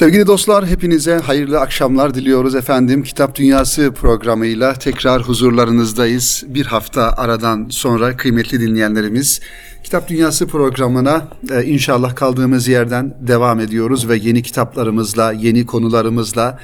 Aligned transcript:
Sevgili 0.00 0.26
dostlar 0.26 0.66
hepinize 0.66 1.14
hayırlı 1.18 1.60
akşamlar 1.60 2.14
diliyoruz 2.14 2.54
efendim. 2.54 3.02
Kitap 3.02 3.34
Dünyası 3.34 3.92
programıyla 3.92 4.74
tekrar 4.74 5.22
huzurlarınızdayız. 5.22 6.44
Bir 6.46 6.66
hafta 6.66 7.12
aradan 7.16 7.66
sonra 7.70 8.16
kıymetli 8.16 8.60
dinleyenlerimiz 8.60 9.40
Kitap 9.82 10.08
Dünyası 10.08 10.46
programına 10.46 11.28
e, 11.50 11.64
inşallah 11.64 12.14
kaldığımız 12.14 12.68
yerden 12.68 13.14
devam 13.20 13.60
ediyoruz 13.60 14.08
ve 14.08 14.16
yeni 14.16 14.42
kitaplarımızla, 14.42 15.32
yeni 15.32 15.66
konularımızla 15.66 16.58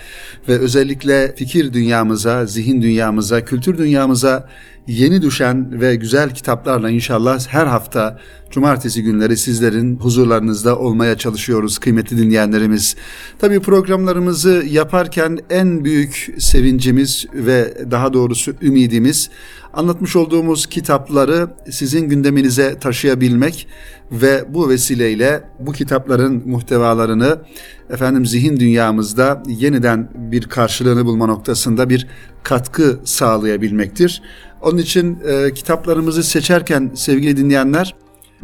ve 0.48 0.58
özellikle 0.58 1.34
fikir 1.36 1.72
dünyamıza, 1.72 2.46
zihin 2.46 2.82
dünyamıza, 2.82 3.44
kültür 3.44 3.78
dünyamıza 3.78 4.48
yeni 4.86 5.22
düşen 5.22 5.80
ve 5.80 5.96
güzel 5.96 6.34
kitaplarla 6.34 6.90
inşallah 6.90 7.46
her 7.48 7.66
hafta 7.66 8.18
cumartesi 8.50 9.02
günleri 9.02 9.36
sizlerin 9.36 9.96
huzurlarınızda 9.96 10.78
olmaya 10.78 11.18
çalışıyoruz 11.18 11.78
kıymetli 11.78 12.18
dinleyenlerimiz. 12.18 12.96
Tabii 13.38 13.60
programlarımızı 13.60 14.64
yaparken 14.68 15.38
en 15.50 15.84
büyük 15.84 16.34
sevincimiz 16.38 17.26
ve 17.34 17.74
daha 17.90 18.12
doğrusu 18.12 18.54
ümidimiz 18.62 19.30
anlatmış 19.76 20.16
olduğumuz 20.16 20.66
kitapları 20.66 21.48
sizin 21.70 22.08
gündeminize 22.08 22.78
taşıyabilmek 22.78 23.68
ve 24.12 24.44
bu 24.48 24.68
vesileyle 24.68 25.44
bu 25.60 25.72
kitapların 25.72 26.42
muhtevalarını 26.48 27.38
efendim 27.90 28.26
zihin 28.26 28.60
dünyamızda 28.60 29.42
yeniden 29.46 30.10
bir 30.14 30.42
karşılığını 30.42 31.04
bulma 31.04 31.26
noktasında 31.26 31.88
bir 31.88 32.06
katkı 32.42 33.00
sağlayabilmektir. 33.04 34.22
Onun 34.62 34.78
için 34.78 35.18
e, 35.28 35.54
kitaplarımızı 35.54 36.22
seçerken 36.22 36.90
sevgili 36.94 37.36
dinleyenler 37.36 37.94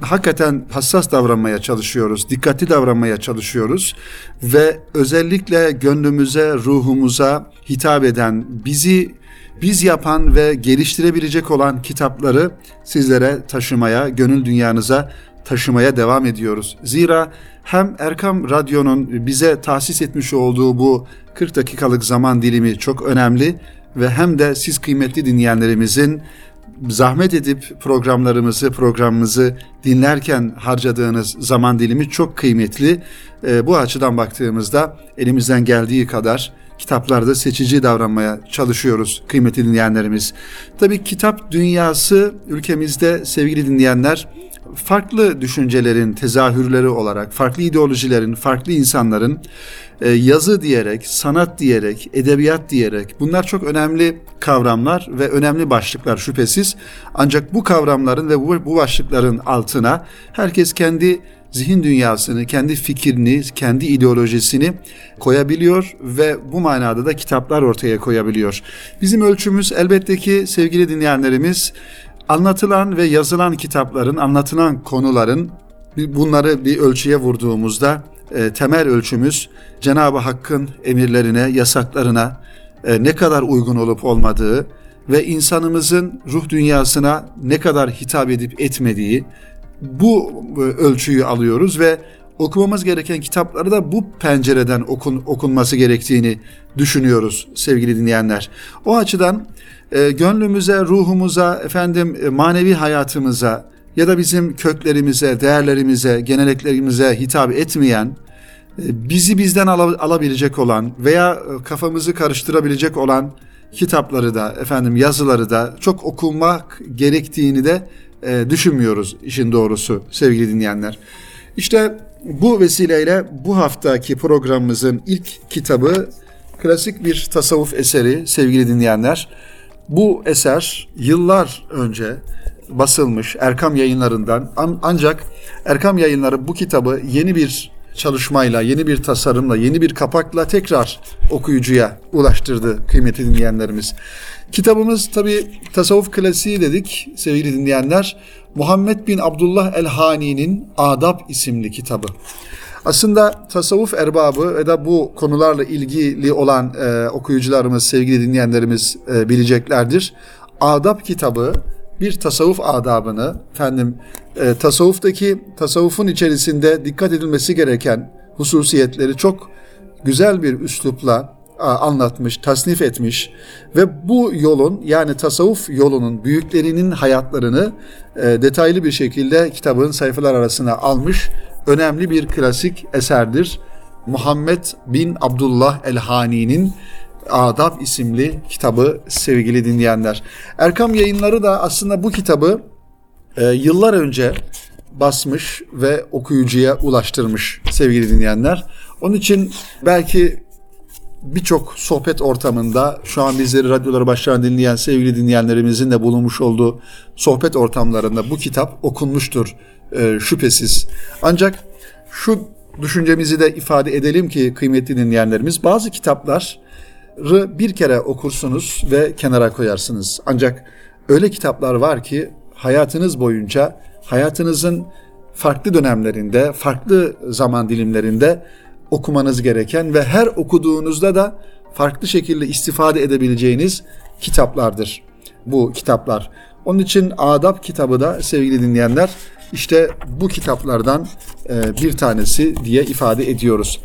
hakikaten 0.01 0.65
hassas 0.71 1.13
davranmaya 1.13 1.59
çalışıyoruz, 1.59 2.31
dikkatli 2.31 2.69
davranmaya 2.69 3.17
çalışıyoruz 3.17 3.95
ve 4.43 4.81
özellikle 4.95 5.71
gönlümüze, 5.71 6.55
ruhumuza 6.55 7.51
hitap 7.69 8.05
eden, 8.05 8.45
bizi 8.65 9.22
biz 9.63 9.83
yapan 9.83 10.35
ve 10.35 10.55
geliştirebilecek 10.55 11.51
olan 11.51 11.83
kitapları 11.83 12.51
sizlere 12.85 13.39
taşımaya, 13.49 14.09
gönül 14.09 14.45
dünyanıza 14.45 15.13
taşımaya 15.45 15.97
devam 15.97 16.27
ediyoruz. 16.27 16.79
Zira 16.85 17.33
hem 17.63 17.97
Erkam 17.99 18.51
Radyo'nun 18.51 19.27
bize 19.27 19.61
tahsis 19.61 20.03
etmiş 20.03 20.35
olduğu 20.35 20.79
bu 20.79 21.07
40 21.35 21.57
dakikalık 21.57 22.05
zaman 22.05 22.43
dilimi 22.43 22.79
çok 22.79 23.03
önemli 23.03 23.61
ve 23.97 24.11
hem 24.11 24.39
de 24.39 24.55
siz 24.55 24.79
kıymetli 24.79 25.27
dinleyenlerimizin 25.27 26.23
zahmet 26.89 27.35
edip 27.35 27.81
programlarımızı, 27.81 28.71
programımızı 28.71 29.57
dinlerken 29.85 30.55
harcadığınız 30.57 31.37
zaman 31.39 31.79
dilimi 31.79 32.11
çok 32.11 32.37
kıymetli. 32.37 33.03
E, 33.47 33.67
bu 33.67 33.77
açıdan 33.77 34.17
baktığımızda 34.17 34.97
elimizden 35.19 35.65
geldiği 35.65 36.07
kadar 36.07 36.53
kitaplarda 36.79 37.35
seçici 37.35 37.83
davranmaya 37.83 38.41
çalışıyoruz 38.51 39.23
kıymetli 39.29 39.65
dinleyenlerimiz. 39.65 40.35
Tabii 40.81 41.05
kitap 41.05 41.51
dünyası 41.51 42.35
ülkemizde 42.49 43.25
sevgili 43.25 43.67
dinleyenler 43.67 44.29
farklı 44.75 45.41
düşüncelerin 45.41 46.13
tezahürleri 46.13 46.89
olarak, 46.89 47.33
farklı 47.33 47.63
ideolojilerin, 47.63 48.35
farklı 48.35 48.73
insanların 48.73 49.41
e, 50.01 50.11
yazı 50.11 50.63
diyerek, 50.63 51.07
sanat 51.07 51.59
diyerek, 51.59 52.11
edebiyat 52.13 52.71
diyerek 52.71 53.15
bunlar 53.21 53.47
çok 53.47 53.63
önemli 53.63 54.19
kavramlar 54.41 55.09
ve 55.11 55.29
önemli 55.29 55.71
başlıklar 55.71 56.17
şüphesiz. 56.17 56.77
Ancak 57.15 57.55
bu 57.55 57.65
kavramların 57.65 58.29
ve 58.29 58.65
bu 58.67 58.77
başlıkların 58.77 59.39
altına 59.39 60.07
herkes 60.33 60.73
kendi 60.73 61.21
zihin 61.53 61.83
dünyasını, 61.83 62.47
kendi 62.47 62.75
fikrini, 62.75 63.43
kendi 63.55 63.87
ideolojisini 63.87 64.73
koyabiliyor 65.19 65.97
ve 66.01 66.37
bu 66.53 66.61
manada 66.61 67.07
da 67.07 67.17
kitaplar 67.17 67.63
ortaya 67.63 67.99
koyabiliyor. 67.99 68.63
Bizim 69.01 69.23
ölçümüz 69.23 69.73
elbette 69.73 70.17
ki 70.17 70.45
sevgili 70.47 70.89
dinleyenlerimiz 70.89 71.73
anlatılan 72.29 72.97
ve 72.97 73.05
yazılan 73.05 73.57
kitapların, 73.57 74.17
anlatılan 74.17 74.83
konuların 74.83 75.51
bunları 75.97 76.65
bir 76.65 76.79
ölçüye 76.79 77.17
vurduğumuzda 77.17 78.03
e, 78.35 78.53
temel 78.53 78.89
ölçümüz 78.89 79.49
Cenab-ı 79.81 80.19
Hakk'ın 80.19 80.69
emirlerine, 80.85 81.41
yasaklarına 81.41 82.41
e, 82.85 83.03
ne 83.03 83.17
kadar 83.17 83.43
uygun 83.43 83.77
olup 83.77 84.05
olmadığı 84.05 84.67
ve 85.09 85.25
insanımızın 85.25 86.21
ruh 86.33 86.49
dünyasına 86.49 87.29
ne 87.43 87.61
kadar 87.61 87.91
hitap 87.91 88.31
edip 88.31 88.61
etmediği 88.61 89.25
bu 89.83 90.45
e, 90.57 90.61
ölçüyü 90.61 91.25
alıyoruz 91.25 91.79
ve 91.79 91.99
okumamız 92.39 92.85
gereken 92.85 93.21
kitapları 93.21 93.71
da 93.71 93.93
bu 93.93 94.05
pencereden 94.21 94.85
okun, 94.89 95.23
okunması 95.27 95.77
gerektiğini 95.77 96.39
düşünüyoruz 96.79 97.49
sevgili 97.55 97.97
dinleyenler. 97.97 98.51
O 98.85 98.97
açıdan 98.97 99.47
e, 99.93 100.11
gönlümüze, 100.11 100.81
ruhumuza, 100.81 101.61
efendim 101.65 102.17
e, 102.25 102.29
manevi 102.29 102.75
hayatımıza 102.75 103.73
ya 103.97 104.09
da 104.09 104.19
bizim 104.19 104.57
köklerimize, 104.57 105.41
değerlerimize, 105.41 106.21
geleneklerimize 106.21 107.21
hitap 107.21 107.53
etmeyen, 107.53 108.17
e, 108.79 109.09
bizi 109.09 109.39
bizden 109.39 109.67
al- 109.67 109.97
alabilecek 109.99 110.59
olan 110.59 110.93
veya 110.99 111.33
e, 111.33 111.65
kafamızı 111.65 112.15
karıştırabilecek 112.15 112.97
olan 112.97 113.31
kitapları 113.73 114.35
da 114.35 114.55
efendim 114.61 114.97
yazıları 114.97 115.51
da 115.51 115.77
çok 115.81 116.05
okunmak 116.05 116.81
gerektiğini 116.95 117.65
de 117.65 117.89
e, 118.23 118.45
düşünmüyoruz 118.51 119.17
işin 119.23 119.53
doğrusu 119.53 120.03
sevgili 120.11 120.49
dinleyenler. 120.49 120.99
İşte 121.57 121.99
bu 122.25 122.61
vesileyle 122.61 123.25
bu 123.45 123.57
haftaki 123.57 124.17
programımızın 124.17 125.03
ilk 125.07 125.51
kitabı 125.51 126.11
klasik 126.63 127.05
bir 127.05 127.29
tasavvuf 127.33 127.75
eseri 127.75 128.27
sevgili 128.27 128.69
dinleyenler. 128.69 129.29
Bu 129.89 130.23
eser 130.27 130.89
yıllar 130.97 131.65
önce 131.71 132.17
basılmış 132.69 133.37
Erkam 133.41 133.77
yayınlarından 133.77 134.53
ancak 134.83 135.25
Erkam 135.65 135.99
yayınları 135.99 136.49
bu 136.49 136.55
kitabı 136.55 137.01
yeni 137.09 137.35
bir 137.35 137.73
çalışmayla, 137.95 138.61
yeni 138.61 138.87
bir 138.87 139.03
tasarımla, 139.03 139.57
yeni 139.57 139.81
bir 139.83 139.95
kapakla 139.95 140.47
tekrar 140.47 141.01
okuyucuya 141.31 141.99
ulaştırdı 142.13 142.87
kıymetli 142.87 143.27
dinleyenlerimiz. 143.27 143.95
Kitabımız 144.53 145.11
tabi 145.11 145.47
tasavvuf 145.73 146.11
klasiği 146.11 146.61
dedik 146.61 147.09
sevgili 147.17 147.53
dinleyenler. 147.53 148.17
Muhammed 148.55 149.07
bin 149.07 149.19
Abdullah 149.19 149.73
el-Hani'nin 149.77 150.69
Adab 150.77 151.21
isimli 151.29 151.71
kitabı. 151.71 152.07
Aslında 152.85 153.49
tasavvuf 153.49 153.95
erbabı 153.95 154.55
ve 154.55 154.67
da 154.67 154.85
bu 154.85 155.13
konularla 155.17 155.65
ilgili 155.65 156.33
olan 156.33 156.75
e, 156.81 157.09
okuyucularımız, 157.09 157.85
sevgili 157.85 158.21
dinleyenlerimiz 158.21 158.97
e, 159.15 159.29
bileceklerdir. 159.29 160.15
Adab 160.61 161.01
kitabı 161.01 161.53
bir 162.01 162.21
tasavvuf 162.21 162.61
adabını, 162.61 163.37
efendim 163.55 163.97
e, 164.37 164.55
tasavvuftaki 164.55 165.45
tasavvufun 165.57 166.07
içerisinde 166.07 166.85
dikkat 166.85 167.13
edilmesi 167.13 167.55
gereken 167.55 168.13
hususiyetleri 168.37 169.17
çok 169.17 169.51
güzel 170.05 170.43
bir 170.43 170.61
üslupla 170.61 171.42
anlatmış, 171.69 172.37
tasnif 172.37 172.83
etmiş 172.83 173.31
ve 173.77 174.09
bu 174.09 174.31
yolun 174.35 174.81
yani 174.85 175.17
tasavvuf 175.17 175.71
yolunun 175.71 176.25
büyüklerinin 176.25 176.91
hayatlarını 176.91 177.73
e, 178.17 178.23
detaylı 178.23 178.85
bir 178.85 178.93
şekilde 178.93 179.51
kitabın 179.51 179.91
sayfalar 179.91 180.35
arasına 180.35 180.75
almış 180.75 181.31
önemli 181.67 182.11
bir 182.11 182.27
klasik 182.27 182.85
eserdir. 182.95 183.61
Muhammed 184.07 184.65
bin 184.87 185.17
Abdullah 185.21 185.81
el-Hani'nin 185.85 186.73
Adab 187.31 187.81
isimli 187.81 188.41
kitabı 188.49 189.01
sevgili 189.09 189.65
dinleyenler. 189.65 190.23
Erkam 190.59 190.95
yayınları 190.95 191.43
da 191.43 191.63
aslında 191.63 192.03
bu 192.03 192.11
kitabı 192.11 192.63
e, 193.37 193.45
yıllar 193.47 193.95
önce 193.95 194.33
basmış 194.93 195.63
ve 195.73 196.05
okuyucuya 196.13 196.79
ulaştırmış 196.79 197.61
sevgili 197.71 198.11
dinleyenler. 198.11 198.67
Onun 199.01 199.15
için 199.15 199.53
belki 199.87 200.43
birçok 201.23 201.75
sohbet 201.77 202.23
ortamında 202.23 203.01
şu 203.05 203.23
an 203.23 203.39
bizleri 203.39 203.69
radyoları 203.69 204.07
başlayan 204.07 204.43
dinleyen 204.43 204.77
sevgili 204.77 205.17
dinleyenlerimizin 205.17 205.91
de 205.91 206.03
bulunmuş 206.03 206.41
olduğu 206.41 206.81
sohbet 207.17 207.57
ortamlarında 207.57 208.31
bu 208.31 208.37
kitap 208.37 208.79
okunmuştur 208.83 209.57
e, 209.93 210.19
şüphesiz. 210.21 210.87
Ancak 211.23 211.59
şu 212.11 212.49
düşüncemizi 212.83 213.41
de 213.41 213.55
ifade 213.55 213.97
edelim 213.97 214.29
ki 214.29 214.55
kıymetli 214.55 214.97
dinleyenlerimiz 214.97 215.65
bazı 215.65 215.91
kitapları 215.91 217.59
bir 217.59 217.73
kere 217.73 218.01
okursunuz 218.01 218.85
ve 218.91 219.17
kenara 219.17 219.53
koyarsınız. 219.53 220.21
Ancak 220.27 220.65
öyle 221.09 221.31
kitaplar 221.31 221.75
var 221.75 222.05
ki 222.05 222.31
hayatınız 222.55 223.21
boyunca 223.21 223.81
hayatınızın 224.05 224.87
farklı 225.35 225.75
dönemlerinde, 225.75 226.53
farklı 226.53 227.17
zaman 227.29 227.69
dilimlerinde 227.69 228.47
okumanız 228.93 229.43
gereken 229.43 229.95
ve 229.95 230.03
her 230.05 230.27
okuduğunuzda 230.27 231.15
da 231.15 231.39
farklı 231.75 232.09
şekilde 232.09 232.47
istifade 232.47 233.03
edebileceğiniz 233.03 233.83
kitaplardır 234.21 235.03
bu 235.47 235.73
kitaplar. 235.73 236.31
Onun 236.65 236.79
için 236.79 237.13
Adab 237.19 237.63
kitabı 237.63 238.01
da 238.01 238.23
sevgili 238.23 238.63
dinleyenler 238.63 239.11
işte 239.53 239.91
bu 240.21 240.29
kitaplardan 240.29 241.07
e, 241.49 241.77
bir 241.83 241.97
tanesi 241.97 242.65
diye 242.65 242.83
ifade 242.83 243.31
ediyoruz. 243.31 243.81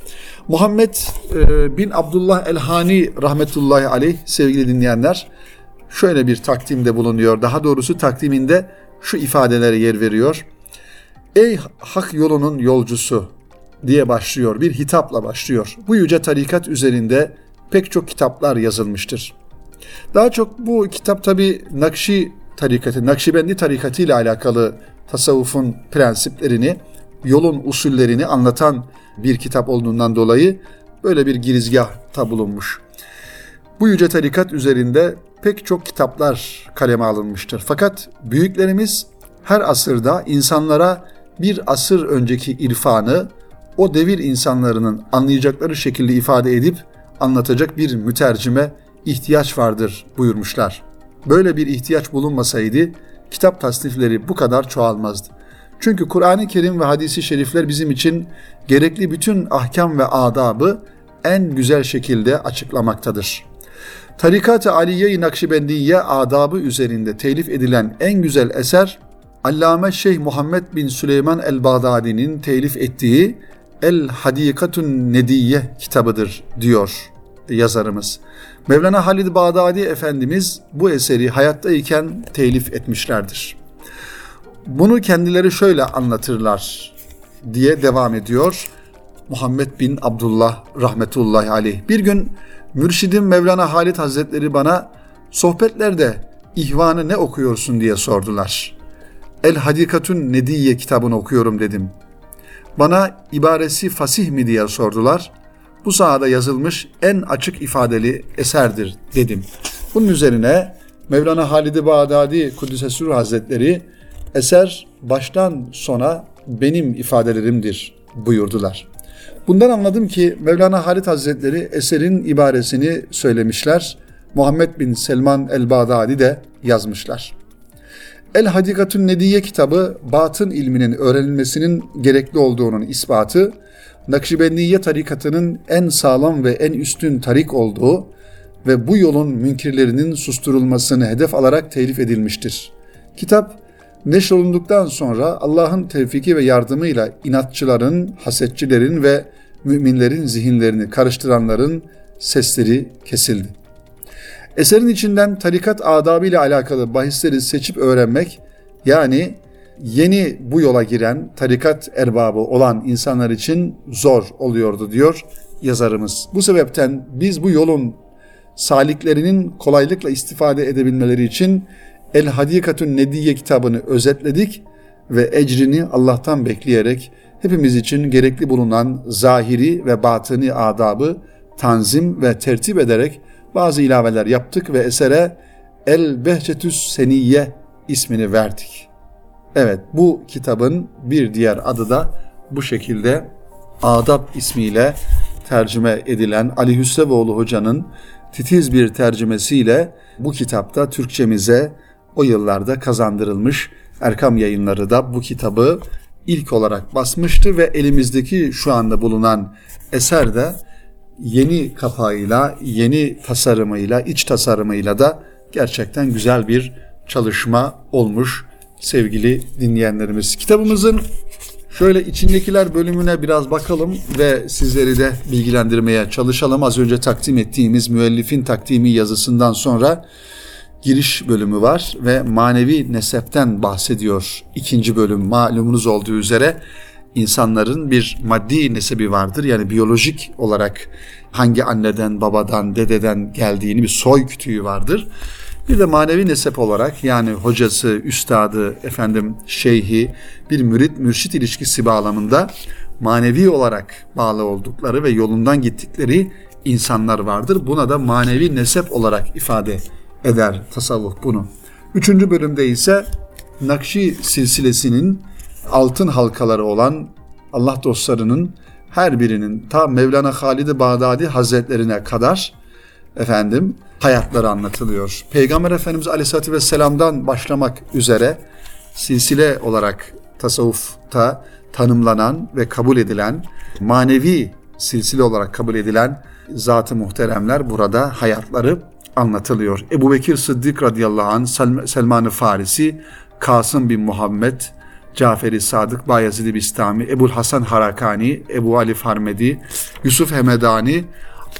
Muhammed 0.47 0.95
e, 1.35 1.77
bin 1.77 1.91
Abdullah 1.93 2.47
el-Hani 2.47 3.21
rahmetullahi 3.21 3.87
aleyh 3.87 4.17
sevgili 4.25 4.67
dinleyenler 4.67 5.27
şöyle 5.89 6.27
bir 6.27 6.35
takdimde 6.35 6.95
bulunuyor. 6.95 7.41
Daha 7.41 7.63
doğrusu 7.63 7.97
takdiminde 7.97 8.69
şu 9.01 9.17
ifadelere 9.17 9.77
yer 9.77 9.99
veriyor. 9.99 10.45
Ey 11.35 11.59
hak 11.79 12.13
yolunun 12.13 12.57
yolcusu 12.57 13.36
diye 13.87 14.07
başlıyor. 14.07 14.61
Bir 14.61 14.73
hitapla 14.73 15.23
başlıyor. 15.23 15.77
Bu 15.87 15.95
yüce 15.95 16.21
tarikat 16.21 16.67
üzerinde 16.67 17.31
pek 17.71 17.91
çok 17.91 18.07
kitaplar 18.07 18.57
yazılmıştır. 18.57 19.33
Daha 20.13 20.31
çok 20.31 20.59
bu 20.59 20.87
kitap 20.91 21.23
tabi 21.23 21.65
Nakşi 21.71 22.31
tarikatı, 22.57 23.05
Nakşibendi 23.05 23.55
tarikatı 23.55 24.01
ile 24.01 24.13
alakalı 24.13 24.75
tasavvufun 25.11 25.75
prensiplerini, 25.91 26.77
yolun 27.23 27.61
usullerini 27.65 28.25
anlatan 28.25 28.85
bir 29.17 29.37
kitap 29.37 29.69
olduğundan 29.69 30.15
dolayı 30.15 30.59
böyle 31.03 31.25
bir 31.25 31.35
girizgahta 31.35 32.29
bulunmuş. 32.29 32.81
Bu 33.79 33.87
yüce 33.87 34.09
tarikat 34.09 34.53
üzerinde 34.53 35.15
pek 35.41 35.65
çok 35.65 35.85
kitaplar 35.85 36.67
kaleme 36.75 37.05
alınmıştır. 37.05 37.63
Fakat 37.65 38.09
büyüklerimiz 38.23 39.05
her 39.43 39.61
asırda 39.61 40.23
insanlara 40.25 41.05
bir 41.39 41.59
asır 41.67 42.05
önceki 42.05 42.51
irfanı 42.51 43.27
o 43.77 43.93
devir 43.93 44.19
insanlarının 44.19 45.01
anlayacakları 45.11 45.75
şekilde 45.75 46.13
ifade 46.13 46.53
edip 46.53 46.77
anlatacak 47.19 47.77
bir 47.77 47.95
mütercime 47.95 48.71
ihtiyaç 49.05 49.57
vardır 49.57 50.05
buyurmuşlar. 50.17 50.83
Böyle 51.25 51.57
bir 51.57 51.67
ihtiyaç 51.67 52.13
bulunmasaydı 52.13 52.89
kitap 53.31 53.61
tasnifleri 53.61 54.27
bu 54.27 54.35
kadar 54.35 54.69
çoğalmazdı. 54.69 55.27
Çünkü 55.79 56.07
Kur'an-ı 56.07 56.47
Kerim 56.47 56.79
ve 56.79 56.85
hadisi 56.85 57.23
şerifler 57.23 57.67
bizim 57.67 57.91
için 57.91 58.27
gerekli 58.67 59.11
bütün 59.11 59.47
ahkam 59.49 59.99
ve 59.99 60.05
adabı 60.05 60.79
en 61.23 61.55
güzel 61.55 61.83
şekilde 61.83 62.39
açıklamaktadır. 62.39 63.45
Tarikat-ı 64.17 64.71
Aliye-i 64.71 65.21
Nakşibendiye 65.21 65.97
adabı 65.97 66.57
üzerinde 66.59 67.17
telif 67.17 67.49
edilen 67.49 67.95
en 67.99 68.21
güzel 68.21 68.49
eser 68.49 68.99
Allame 69.43 69.91
Şeyh 69.91 70.19
Muhammed 70.19 70.63
bin 70.75 70.87
Süleyman 70.87 71.39
el-Bağdadi'nin 71.39 72.39
telif 72.39 72.77
ettiği 72.77 73.37
El 73.81 74.07
Hadikatun 74.07 75.13
Nediye 75.13 75.75
kitabıdır 75.79 76.43
diyor 76.61 77.11
yazarımız. 77.49 78.19
Mevlana 78.67 79.05
Halid 79.05 79.35
Bağdadi 79.35 79.79
Efendimiz 79.79 80.61
bu 80.73 80.89
eseri 80.89 81.29
hayattayken 81.29 82.25
telif 82.33 82.73
etmişlerdir. 82.73 83.57
Bunu 84.67 85.01
kendileri 85.01 85.51
şöyle 85.51 85.83
anlatırlar 85.83 86.93
diye 87.53 87.81
devam 87.81 88.15
ediyor. 88.15 88.67
Muhammed 89.29 89.79
bin 89.79 89.99
Abdullah 90.01 90.63
rahmetullahi 90.81 91.49
aleyh. 91.49 91.89
Bir 91.89 91.99
gün 91.99 92.31
mürşidim 92.73 93.27
Mevlana 93.27 93.73
Halid 93.73 93.97
Hazretleri 93.97 94.53
bana 94.53 94.91
sohbetlerde 95.31 96.17
ihvanı 96.55 97.07
ne 97.07 97.15
okuyorsun 97.15 97.81
diye 97.81 97.95
sordular. 97.95 98.77
El 99.43 99.55
Hadikatun 99.55 100.33
Nediye 100.33 100.77
kitabını 100.77 101.17
okuyorum 101.17 101.59
dedim. 101.59 101.89
Bana 102.79 103.17
ibaresi 103.31 103.89
fasih 103.89 104.29
mi 104.29 104.47
diye 104.47 104.67
sordular. 104.67 105.31
Bu 105.85 105.91
sahada 105.91 106.27
yazılmış 106.27 106.87
en 107.01 107.21
açık 107.21 107.61
ifadeli 107.61 108.23
eserdir 108.37 108.95
dedim. 109.15 109.43
Bunun 109.93 110.07
üzerine 110.07 110.75
Mevlana 111.09 111.51
Halid-i 111.51 111.85
Bağdadi 111.85 112.55
Kuddise 112.55 113.05
Hazretleri 113.05 113.81
eser 114.35 114.87
baştan 115.01 115.65
sona 115.71 116.25
benim 116.47 116.93
ifadelerimdir 116.93 117.95
buyurdular. 118.15 118.87
Bundan 119.47 119.69
anladım 119.69 120.07
ki 120.07 120.37
Mevlana 120.39 120.85
Halid 120.85 121.07
Hazretleri 121.07 121.69
eserin 121.71 122.25
ibaresini 122.25 123.01
söylemişler. 123.11 123.97
Muhammed 124.35 124.79
bin 124.79 124.93
Selman 124.93 125.49
el-Bağdadi 125.51 126.19
de 126.19 126.41
yazmışlar. 126.63 127.36
El 128.35 128.45
Hadikatun 128.45 129.07
Nediye 129.07 129.41
kitabı 129.41 129.97
batın 130.11 130.51
ilminin 130.51 130.93
öğrenilmesinin 130.93 131.83
gerekli 132.01 132.39
olduğunun 132.39 132.81
ispatı, 132.81 133.53
Nakşibendiye 134.07 134.81
tarikatının 134.81 135.59
en 135.69 135.89
sağlam 135.89 136.43
ve 136.43 136.51
en 136.51 136.73
üstün 136.73 137.19
tarik 137.19 137.53
olduğu 137.53 138.07
ve 138.67 138.87
bu 138.87 138.97
yolun 138.97 139.27
münkirlerinin 139.27 140.15
susturulmasını 140.15 141.07
hedef 141.07 141.35
alarak 141.35 141.71
telif 141.71 141.99
edilmiştir. 141.99 142.71
Kitap 143.17 143.59
neşrolunduktan 144.05 144.85
sonra 144.85 145.25
Allah'ın 145.25 145.83
tevfiki 145.83 146.35
ve 146.35 146.43
yardımıyla 146.43 147.09
inatçıların, 147.23 148.13
hasetçilerin 148.23 149.03
ve 149.03 149.25
müminlerin 149.63 150.25
zihinlerini 150.25 150.89
karıştıranların 150.89 151.83
sesleri 152.19 152.89
kesildi. 153.05 153.47
Eserin 154.57 154.87
içinden 154.87 155.39
tarikat 155.39 155.81
adabı 155.85 156.25
ile 156.25 156.39
alakalı 156.39 156.93
bahisleri 156.93 157.41
seçip 157.41 157.77
öğrenmek 157.77 158.39
yani 158.85 159.35
yeni 159.83 160.37
bu 160.39 160.61
yola 160.61 160.83
giren 160.83 161.29
tarikat 161.35 161.89
erbabı 161.95 162.39
olan 162.39 162.83
insanlar 162.85 163.29
için 163.29 163.75
zor 163.91 164.23
oluyordu 164.39 164.91
diyor 164.91 165.25
yazarımız. 165.61 166.27
Bu 166.33 166.41
sebepten 166.41 167.05
biz 167.11 167.43
bu 167.43 167.49
yolun 167.49 167.95
saliklerinin 168.55 169.49
kolaylıkla 169.49 170.09
istifade 170.09 170.67
edebilmeleri 170.67 171.23
için 171.23 171.63
El 172.13 172.27
Hadikatun 172.27 172.97
Nediye 172.97 173.35
kitabını 173.35 173.79
özetledik 173.79 174.63
ve 175.09 175.29
ecrini 175.33 175.83
Allah'tan 175.83 176.45
bekleyerek 176.45 177.11
hepimiz 177.41 177.75
için 177.75 178.11
gerekli 178.11 178.49
bulunan 178.49 179.03
zahiri 179.07 179.85
ve 179.85 180.03
batını 180.03 180.55
adabı 180.55 181.17
tanzim 181.57 182.21
ve 182.21 182.39
tertip 182.39 182.79
ederek 182.79 183.21
bazı 183.57 183.81
ilaveler 183.81 184.25
yaptık 184.25 184.73
ve 184.73 184.79
esere 184.79 185.37
El 185.87 186.25
Behçetüs 186.25 186.89
Seniyye 186.89 187.51
ismini 187.87 188.33
verdik. 188.33 188.89
Evet 189.55 189.79
bu 189.93 190.21
kitabın 190.27 190.87
bir 191.03 191.33
diğer 191.33 191.59
adı 191.63 191.89
da 191.89 192.09
bu 192.51 192.61
şekilde 192.61 193.29
Adab 193.83 194.21
ismiyle 194.35 194.95
tercüme 195.49 196.01
edilen 196.05 196.51
Ali 196.57 196.77
Hüsrevoğlu 196.77 197.35
Hoca'nın 197.35 197.87
titiz 198.31 198.73
bir 198.73 198.93
tercümesiyle 198.93 199.93
bu 200.19 200.31
kitapta 200.31 200.89
Türkçemize 200.89 201.71
o 202.15 202.23
yıllarda 202.23 202.79
kazandırılmış. 202.79 203.71
Erkam 204.01 204.37
yayınları 204.37 204.89
da 204.89 205.13
bu 205.13 205.21
kitabı 205.21 205.79
ilk 206.27 206.53
olarak 206.53 206.95
basmıştı 206.95 207.57
ve 207.57 207.63
elimizdeki 207.63 208.53
şu 208.53 208.73
anda 208.73 209.01
bulunan 209.01 209.55
eser 209.91 210.35
de 210.35 210.53
yeni 211.19 211.73
kapağıyla, 211.73 212.55
yeni 212.61 213.17
tasarımıyla, 213.21 214.01
iç 214.01 214.23
tasarımıyla 214.23 214.99
da 214.99 215.23
gerçekten 215.51 216.13
güzel 216.13 216.47
bir 216.47 216.73
çalışma 217.07 217.75
olmuş 217.91 218.45
sevgili 218.79 219.41
dinleyenlerimiz. 219.59 220.35
Kitabımızın 220.35 221.01
şöyle 221.69 222.05
içindekiler 222.05 222.73
bölümüne 222.73 223.21
biraz 223.21 223.51
bakalım 223.51 223.97
ve 224.17 224.49
sizleri 224.49 224.97
de 224.97 225.11
bilgilendirmeye 225.31 226.09
çalışalım. 226.09 226.63
Az 226.63 226.77
önce 226.77 226.99
takdim 226.99 227.37
ettiğimiz 227.37 227.89
müellifin 227.89 228.43
takdimi 228.43 228.89
yazısından 228.89 229.53
sonra 229.53 230.05
giriş 230.81 231.27
bölümü 231.27 231.61
var 231.61 231.97
ve 231.99 232.21
manevi 232.21 232.93
nesepten 232.93 233.63
bahsediyor. 233.63 234.43
İkinci 234.55 234.95
bölüm 234.95 235.25
malumunuz 235.25 235.87
olduğu 235.87 236.15
üzere 236.15 236.61
insanların 237.21 237.91
bir 237.91 238.17
maddi 238.23 238.73
nesebi 238.73 239.11
vardır. 239.11 239.43
Yani 239.43 239.69
biyolojik 239.69 240.31
olarak 240.37 240.89
hangi 241.31 241.63
anneden, 241.63 242.21
babadan, 242.21 242.75
dededen 242.75 243.33
geldiğini 243.33 243.83
bir 243.83 243.87
soy 243.87 244.25
kütüğü 244.25 244.63
vardır. 244.63 245.07
Bir 245.69 245.79
de 245.79 245.85
manevi 245.85 246.27
nesep 246.27 246.59
olarak 246.59 247.03
yani 247.03 247.31
hocası, 247.31 247.87
üstadı, 247.87 248.75
efendim 248.83 249.35
şeyhi 249.47 250.11
bir 250.51 250.61
mürit 250.61 250.99
mürşit 250.99 251.35
ilişkisi 251.35 251.85
bağlamında 251.85 252.49
manevi 252.99 253.49
olarak 253.49 254.05
bağlı 254.15 254.43
oldukları 254.43 255.03
ve 255.03 255.09
yolundan 255.09 255.61
gittikleri 255.61 256.31
insanlar 256.65 257.19
vardır. 257.19 257.67
Buna 257.67 257.89
da 257.89 257.97
manevi 257.97 258.55
nesep 258.55 258.91
olarak 258.91 259.35
ifade 259.35 259.77
eder 260.23 260.61
tasavvuf 260.73 261.23
bunu. 261.23 261.47
Üçüncü 261.95 262.31
bölümde 262.31 262.67
ise 262.67 263.05
Nakşi 263.61 264.17
silsilesinin 264.21 265.21
altın 265.71 266.07
halkaları 266.07 266.65
olan 266.65 267.07
Allah 267.53 267.79
dostlarının 267.83 268.51
her 268.89 269.19
birinin 269.19 269.67
ta 269.69 269.87
Mevlana 269.87 270.31
Halid-i 270.31 270.79
Bağdadi 270.79 271.27
Hazretlerine 271.27 272.03
kadar 272.03 272.53
efendim 273.17 273.75
hayatları 273.99 274.49
anlatılıyor. 274.49 275.25
Peygamber 275.31 275.71
Efendimiz 275.71 276.07
Aleyhisselatü 276.07 276.51
Vesselam'dan 276.51 277.27
başlamak 277.27 277.77
üzere 277.93 278.37
silsile 278.93 279.59
olarak 279.59 280.13
tasavvufta 280.39 281.45
tanımlanan 281.73 282.49
ve 282.55 282.69
kabul 282.69 282.97
edilen 282.97 283.45
manevi 283.79 284.51
silsile 284.77 285.23
olarak 285.23 285.53
kabul 285.53 285.75
edilen 285.75 286.23
zat-ı 286.49 286.95
muhteremler 286.95 287.69
burada 287.69 288.11
hayatları 288.21 288.79
anlatılıyor. 289.15 289.85
Ebu 289.91 290.11
Bekir 290.11 290.37
Sıddık 290.37 290.83
radıyallahu 290.83 291.27
anh, 291.27 291.45
Selman-ı 291.87 292.29
Farisi, 292.29 293.01
Kasım 293.39 293.89
bin 293.89 294.01
Muhammed, 294.01 294.61
Caferi 295.17 295.61
Sadık, 295.61 296.07
Bayezid 296.07 296.55
Bistami, 296.55 297.03
Ebul 297.03 297.29
Hasan 297.29 297.61
Harakani, 297.61 298.43
Ebu 298.49 298.77
Ali 298.77 298.93
Farmedi, 298.93 299.59
Yusuf 300.03 300.31
Hemedani, 300.31 301.05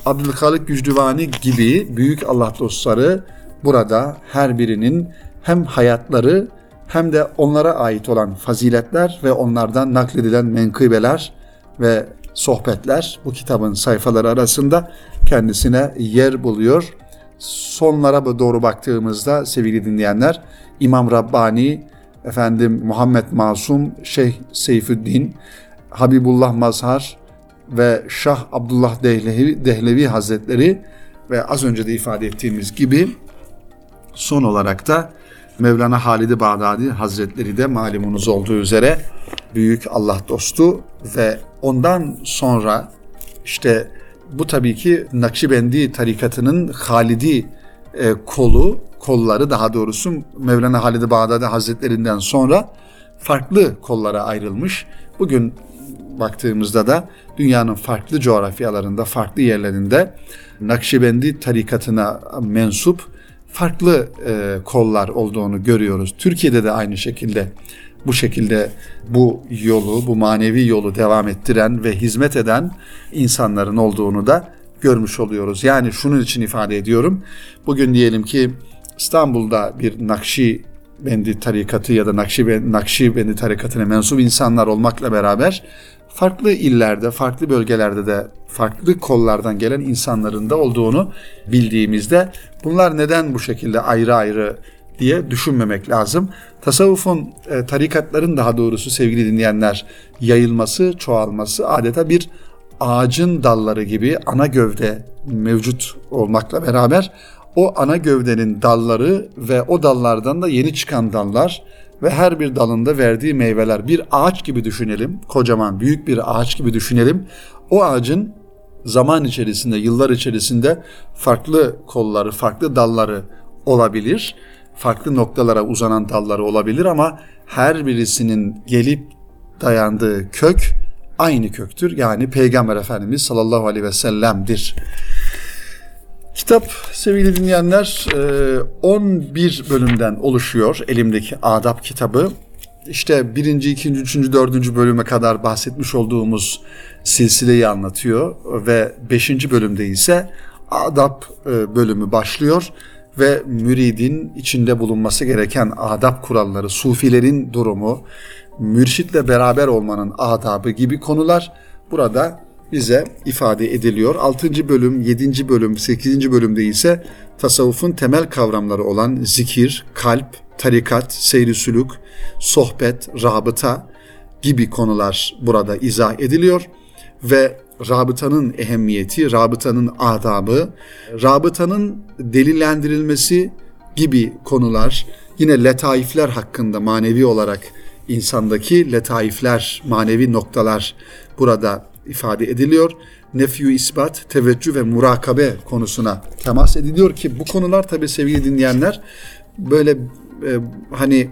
Abdülhalik 0.06 0.68
Gücdüvani 0.68 1.32
gibi 1.42 1.98
büyük 1.98 2.30
Allah 2.30 2.54
dostları 2.60 3.24
burada 3.64 4.18
her 4.32 4.58
birinin 4.58 5.10
hem 5.44 5.64
hayatları 5.64 6.48
hem 6.88 7.14
de 7.14 7.28
onlara 7.38 7.74
ait 7.74 8.10
olan 8.10 8.36
faziletler 8.36 9.20
ve 9.24 9.32
onlardan 9.32 9.94
nakledilen 9.94 10.46
menkıbeler 10.46 11.34
ve 11.80 12.06
sohbetler 12.34 13.20
bu 13.26 13.32
kitabın 13.32 13.74
sayfaları 13.74 14.30
arasında 14.30 14.92
kendisine 15.26 15.94
yer 15.98 16.44
buluyor. 16.44 16.94
Sonlara 17.40 18.40
doğru 18.40 18.64
baktığımızda 18.64 19.46
sevgili 19.46 19.86
dinleyenler 19.86 20.42
İmam 20.80 21.12
Rabbani, 21.12 21.88
efendim 22.28 22.82
Muhammed 22.86 23.26
Masum, 23.32 23.92
Şeyh 24.04 24.34
Seyfüddin, 24.54 25.36
Habibullah 25.90 26.54
Mazhar 26.54 27.18
ve 27.70 28.04
Şah 28.08 28.46
Abdullah 28.52 29.04
Dehlevi, 29.04 29.66
Dehlevi 29.66 30.08
Hazretleri 30.08 30.82
ve 31.30 31.44
az 31.44 31.64
önce 31.64 31.88
de 31.88 31.94
ifade 31.94 32.28
ettiğimiz 32.28 32.76
gibi 32.76 33.08
son 34.14 34.44
olarak 34.44 34.88
da 34.88 35.12
Mevlana 35.60 36.06
Halid-i 36.06 36.40
Bağdadi 36.40 36.90
Hazretleri 36.90 37.58
de 37.58 37.66
malumunuz 37.66 38.28
olduğu 38.28 38.54
üzere 38.54 38.98
büyük 39.56 39.84
Allah 39.90 40.20
dostu 40.28 40.82
ve 41.16 41.40
ondan 41.62 42.18
sonra 42.24 42.92
işte 43.46 43.92
bu 44.34 44.48
tabii 44.48 44.76
ki 44.76 45.08
Nakşibendi 45.14 45.92
tarikatının 45.92 46.68
Halidi 46.68 47.46
e, 47.94 48.14
kolu, 48.26 48.80
kolları 49.00 49.50
daha 49.50 49.74
doğrusu 49.74 50.14
Mevlana 50.38 50.84
Halid-i 50.84 51.10
Bağdadi 51.10 51.46
Hazretlerinden 51.46 52.20
sonra 52.20 52.70
farklı 53.20 53.82
kollara 53.82 54.24
ayrılmış. 54.24 54.86
Bugün 55.20 55.54
baktığımızda 56.20 56.88
da 56.88 57.10
dünyanın 57.38 57.76
farklı 57.76 58.20
coğrafyalarında, 58.20 59.06
farklı 59.06 59.42
yerlerinde 59.42 60.14
Nakşibendi 60.62 61.40
tarikatına 61.40 62.20
mensup 62.42 63.02
farklı 63.52 64.08
e, 64.28 64.58
kollar 64.66 65.10
olduğunu 65.10 65.64
görüyoruz. 65.64 66.16
Türkiye'de 66.18 66.64
de 66.64 66.72
aynı 66.72 66.98
şekilde 66.98 67.52
bu 68.06 68.14
şekilde 68.14 68.72
bu 69.10 69.44
yolu, 69.50 70.08
bu 70.08 70.16
manevi 70.16 70.68
yolu 70.68 70.96
devam 70.96 71.28
ettiren 71.28 71.84
ve 71.84 71.96
hizmet 71.96 72.36
eden 72.36 72.72
insanların 73.14 73.78
olduğunu 73.78 74.28
da 74.28 74.50
görmüş 74.82 75.20
oluyoruz. 75.20 75.64
Yani 75.64 75.94
şunun 75.94 76.22
için 76.22 76.42
ifade 76.42 76.78
ediyorum. 76.78 77.24
Bugün 77.66 77.94
diyelim 77.94 78.24
ki 78.24 78.52
İstanbul'da 78.98 79.74
bir 79.80 80.08
Nakşi 80.08 80.64
Bendi 81.00 81.40
tarikatı 81.40 81.94
ya 81.94 82.06
da 82.06 82.16
Nakşi, 82.16 82.72
Nakşibendi 82.72 83.36
tarikatına 83.36 83.86
mensup 83.86 84.20
insanlar 84.20 84.68
olmakla 84.68 85.12
beraber 85.12 85.64
farklı 86.10 86.52
illerde, 86.52 87.12
farklı 87.12 87.50
bölgelerde 87.50 88.06
de 88.06 88.28
farklı 88.48 89.00
kollardan 89.00 89.60
gelen 89.60 89.82
insanların 89.82 90.50
da 90.50 90.58
olduğunu 90.58 91.12
bildiğimizde 91.48 92.32
bunlar 92.64 92.98
neden 92.98 93.34
bu 93.34 93.40
şekilde 93.40 93.82
ayrı 93.82 94.16
ayrı 94.16 94.58
diye 95.00 95.32
düşünmemek 95.32 95.90
lazım. 95.90 96.30
Tasavvufun, 96.62 97.30
e, 97.50 97.66
tarikatların 97.66 98.38
daha 98.38 98.58
doğrusu 98.58 98.90
sevgili 98.90 99.26
dinleyenler 99.26 99.86
yayılması, 100.22 100.94
çoğalması 100.98 101.70
adeta 101.70 102.10
bir 102.10 102.30
ağacın 102.80 103.44
dalları 103.44 103.84
gibi 103.84 104.18
ana 104.26 104.48
gövde 104.48 105.06
mevcut 105.26 105.96
olmakla 106.12 106.68
beraber 106.68 107.12
o 107.58 107.74
ana 107.76 107.98
gövdenin 107.98 108.62
dalları 108.62 109.30
ve 109.38 109.62
o 109.62 109.84
dallardan 109.84 110.42
da 110.42 110.48
yeni 110.48 110.74
çıkan 110.74 111.14
dallar 111.14 111.64
ve 112.04 112.10
her 112.10 112.40
bir 112.40 112.56
dalında 112.56 112.98
verdiği 112.98 113.34
meyveler 113.34 113.88
bir 113.88 114.02
ağaç 114.12 114.44
gibi 114.44 114.64
düşünelim. 114.64 115.20
Kocaman 115.28 115.80
büyük 115.80 116.08
bir 116.08 116.40
ağaç 116.40 116.58
gibi 116.58 116.74
düşünelim. 116.74 117.28
O 117.70 117.84
ağacın 117.84 118.34
zaman 118.86 119.26
içerisinde, 119.26 119.78
yıllar 119.78 120.10
içerisinde 120.10 120.84
farklı 121.16 121.76
kolları, 121.88 122.32
farklı 122.32 122.76
dalları 122.76 123.24
olabilir. 123.66 124.36
Farklı 124.76 125.16
noktalara 125.16 125.62
uzanan 125.62 126.10
dalları 126.10 126.44
olabilir 126.44 126.86
ama 126.86 127.20
her 127.46 127.86
birisinin 127.86 128.56
gelip 128.68 129.04
dayandığı 129.62 130.32
kök 130.32 130.76
aynı 131.20 131.52
köktür. 131.52 131.98
Yani 131.98 132.30
Peygamber 132.30 132.76
Efendimiz 132.76 133.22
sallallahu 133.22 133.68
aleyhi 133.68 133.86
ve 133.86 133.92
sellem'dir. 133.92 134.76
Kitap 136.38 136.72
sevgili 136.92 137.36
dinleyenler 137.36 138.06
11 138.82 139.64
e, 139.66 139.70
bölümden 139.70 140.16
oluşuyor 140.16 140.80
elimdeki 140.88 141.36
adab 141.42 141.82
kitabı. 141.82 142.32
İşte 142.88 143.36
birinci, 143.36 143.72
ikinci, 143.72 144.00
üçüncü, 144.00 144.34
dördüncü 144.34 144.76
bölüme 144.76 145.04
kadar 145.04 145.44
bahsetmiş 145.44 145.96
olduğumuz 145.96 146.62
silsileyi 147.04 147.68
anlatıyor 147.68 148.36
ve 148.68 148.96
beşinci 149.10 149.52
bölümde 149.52 149.86
ise 149.86 150.30
adab 150.72 151.22
e, 151.46 151.76
bölümü 151.76 152.12
başlıyor 152.12 152.70
ve 153.20 153.44
müridin 153.46 154.34
içinde 154.36 154.80
bulunması 154.80 155.26
gereken 155.26 155.74
adab 155.78 156.22
kuralları, 156.22 156.70
sufilerin 156.70 157.54
durumu, 157.54 158.04
mürşitle 158.60 159.28
beraber 159.28 159.68
olmanın 159.68 160.14
adabı 160.18 160.70
gibi 160.70 161.00
konular 161.00 161.52
burada 161.92 162.47
bize 162.72 163.04
ifade 163.26 163.74
ediliyor. 163.74 164.16
6. 164.16 164.70
bölüm, 164.70 165.02
7. 165.02 165.50
bölüm, 165.50 165.78
8. 165.78 166.32
bölümde 166.32 166.64
ise 166.64 167.04
tasavvufun 167.38 167.92
temel 167.92 168.30
kavramları 168.30 168.84
olan 168.84 169.20
zikir, 169.24 169.86
kalp, 169.94 170.58
tarikat, 170.58 171.14
seyri 171.14 171.56
sülük, 171.56 171.92
sohbet, 172.40 173.10
rabıta 173.24 173.88
gibi 174.42 174.70
konular 174.70 175.36
burada 175.42 175.78
izah 175.78 176.20
ediliyor 176.20 176.68
ve 177.24 177.60
rabıtanın 177.90 178.56
ehemmiyeti, 178.58 179.32
rabıtanın 179.32 179.90
adabı, 180.00 180.70
rabıtanın 181.22 182.04
delillendirilmesi 182.20 183.52
gibi 183.96 184.34
konular, 184.44 185.06
yine 185.40 185.64
letaifler 185.64 186.30
hakkında 186.30 186.80
manevi 186.80 187.26
olarak 187.26 187.60
insandaki 188.08 188.92
letaifler, 188.92 189.84
manevi 189.88 190.34
noktalar 190.34 190.96
burada 191.40 191.86
ifade 192.10 192.46
ediliyor. 192.46 192.92
Nefyu 193.34 193.72
ispat, 193.72 194.30
teveccüh 194.30 194.76
ve 194.76 194.84
murakabe 194.84 195.54
konusuna 195.66 196.22
temas 196.44 196.78
ediliyor 196.78 197.16
ki 197.16 197.40
bu 197.40 197.46
konular 197.46 197.88
tabii 197.88 198.08
sevgili 198.08 198.44
dinleyenler 198.44 199.02
böyle 199.58 199.92
e, 199.92 200.52
hani 200.92 201.30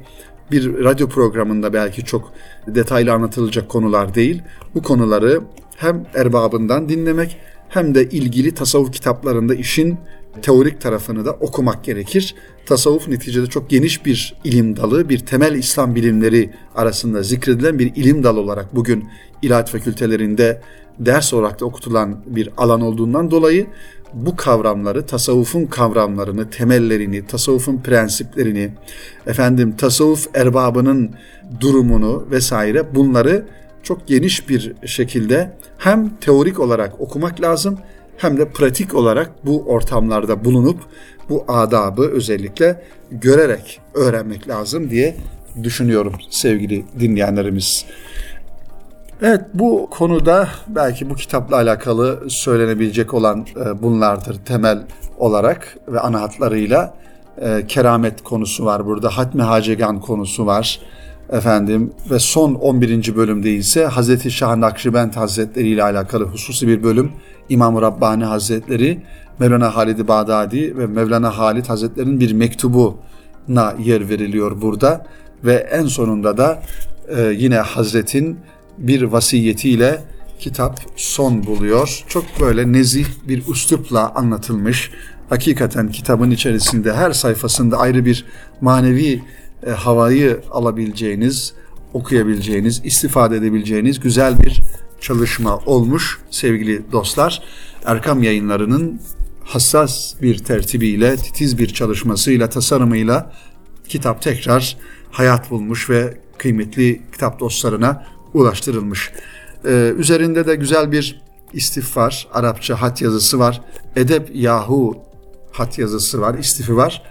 bir 0.52 0.84
radyo 0.84 1.10
programında 1.10 1.74
belki 1.74 2.06
çok 2.06 2.34
detaylı 2.68 3.14
anlatılacak 3.14 3.70
konular 3.70 4.16
değil. 4.16 4.42
Bu 4.76 4.82
konuları 4.84 5.42
hem 5.76 6.06
erbabından 6.14 6.90
dinlemek 6.90 7.38
hem 7.70 7.96
de 7.96 8.10
ilgili 8.10 8.54
tasavvuf 8.54 8.94
kitaplarında 8.94 9.56
işin 9.56 9.98
teorik 10.42 10.82
tarafını 10.82 11.26
da 11.26 11.32
okumak 11.32 11.84
gerekir. 11.84 12.36
Tasavvuf 12.66 13.08
neticede 13.08 13.48
çok 13.48 13.70
geniş 13.70 14.06
bir 14.06 14.36
ilim 14.44 14.76
dalı, 14.76 15.10
bir 15.10 15.20
temel 15.20 15.56
İslam 15.56 15.96
bilimleri 15.96 16.50
arasında 16.76 17.24
zikredilen 17.24 17.80
bir 17.80 17.96
ilim 17.96 18.24
dalı 18.24 18.40
olarak 18.40 18.76
bugün 18.76 19.06
ilahiyat 19.42 19.70
fakültelerinde 19.70 20.62
ders 21.00 21.34
olarak 21.34 21.60
da 21.60 21.66
okutulan 21.66 22.24
bir 22.26 22.50
alan 22.58 22.82
olduğundan 22.82 23.32
dolayı 23.32 23.68
bu 24.14 24.36
kavramları, 24.36 25.06
tasavvufun 25.06 25.66
kavramlarını, 25.66 26.50
temellerini, 26.50 27.28
tasavvufun 27.28 27.78
prensiplerini, 27.78 28.72
efendim 29.28 29.76
tasavvuf 29.78 30.28
erbabının 30.34 31.12
durumunu 31.60 32.28
vesaire 32.32 32.96
bunları 32.96 33.46
çok 33.84 34.08
geniş 34.08 34.50
bir 34.50 34.74
şekilde 34.86 35.58
hem 35.78 36.16
teorik 36.16 36.60
olarak 36.60 37.02
okumak 37.02 37.42
lazım 37.42 37.78
hem 38.18 38.38
de 38.38 38.50
pratik 38.50 38.96
olarak 38.96 39.32
bu 39.46 39.64
ortamlarda 39.68 40.46
bulunup 40.46 40.80
bu 41.30 41.46
adabı 41.48 42.02
özellikle 42.02 42.84
görerek 43.12 43.82
öğrenmek 43.94 44.48
lazım 44.48 44.90
diye 44.90 45.16
düşünüyorum 45.64 46.14
sevgili 46.30 46.86
dinleyenlerimiz. 47.00 47.86
Evet 49.22 49.42
bu 49.54 49.88
konuda 49.92 50.48
belki 50.68 51.10
bu 51.10 51.16
kitapla 51.16 51.56
alakalı 51.56 52.24
söylenebilecek 52.28 53.14
olan 53.14 53.46
e, 53.66 53.82
bunlardır 53.82 54.36
temel 54.46 54.84
olarak 55.18 55.78
ve 55.88 56.00
ana 56.00 56.22
hatlarıyla 56.22 56.94
e, 57.42 57.68
keramet 57.68 58.24
konusu 58.24 58.66
var 58.66 58.86
burada. 58.86 59.18
Hatmi 59.18 59.42
Hacegan 59.42 60.00
konusu 60.00 60.46
var 60.46 60.80
efendim 61.30 61.94
ve 62.12 62.20
son 62.20 62.54
11. 62.54 63.16
bölümde 63.16 63.52
ise 63.52 63.86
Hazreti 63.86 64.32
Şah 64.32 64.56
Nakşibend 64.56 65.14
Hazretleri 65.14 65.68
ile 65.68 65.84
alakalı 65.84 66.26
hususi 66.26 66.68
bir 66.68 66.84
bölüm 66.84 67.12
İmam 67.50 67.82
Rabbani 67.82 68.24
Hazretleri 68.24 69.02
Mevlana 69.40 69.76
Halid 69.76 70.08
Bağdadi 70.08 70.78
ve 70.78 70.88
Mevlana 70.88 71.38
Halid 71.38 71.66
Hazretleri'nin 71.66 72.20
bir 72.20 72.34
mektubuna 72.34 73.76
yer 73.84 74.10
veriliyor 74.10 74.62
burada 74.62 75.06
ve 75.44 75.54
en 75.54 75.86
sonunda 75.86 76.38
da 76.38 76.64
e, 77.08 77.22
yine 77.22 77.58
Hazretin 77.58 78.40
bir 78.78 79.02
vasiyetiyle 79.02 80.02
kitap 80.40 80.80
son 80.96 81.46
buluyor. 81.46 82.04
Çok 82.08 82.26
böyle 82.40 82.72
nezih 82.72 83.06
bir 83.28 83.48
üslupla 83.48 84.12
anlatılmış. 84.16 84.92
Hakikaten 85.30 85.92
kitabın 85.92 86.32
içerisinde 86.32 86.94
her 86.94 87.12
sayfasında 87.12 87.78
ayrı 87.78 88.06
bir 88.06 88.26
manevi 88.62 89.24
e, 89.68 89.70
havayı 89.70 90.40
alabileceğiniz, 90.52 91.54
okuyabileceğiniz, 91.94 92.82
istifade 92.86 93.36
edebileceğiniz 93.36 94.00
güzel 94.00 94.40
bir 94.40 94.62
çalışma 95.02 95.58
olmuş 95.58 96.20
sevgili 96.32 96.92
dostlar. 96.92 97.44
Erkam 97.86 98.24
yayınlarının 98.24 99.02
hassas 99.44 100.22
bir 100.22 100.38
tertibiyle, 100.38 101.16
titiz 101.16 101.58
bir 101.58 101.68
çalışmasıyla, 101.68 102.50
tasarımıyla 102.50 103.32
kitap 103.88 104.22
tekrar 104.22 104.78
hayat 105.12 105.52
bulmuş 105.52 105.90
ve 105.90 106.18
kıymetli 106.38 107.02
kitap 107.12 107.40
dostlarına 107.40 108.06
ulaştırılmış. 108.34 109.12
Ee, 109.66 109.94
üzerinde 109.98 110.48
de 110.48 110.56
güzel 110.56 110.92
bir 110.92 111.22
istif 111.54 111.98
var, 111.98 112.28
Arapça 112.34 112.82
hat 112.82 113.02
yazısı 113.02 113.40
var, 113.40 113.62
Edep 113.96 114.30
Yahu 114.34 114.98
hat 115.52 115.80
yazısı 115.80 116.22
var, 116.22 116.38
istifi 116.38 116.76
var. 116.76 117.04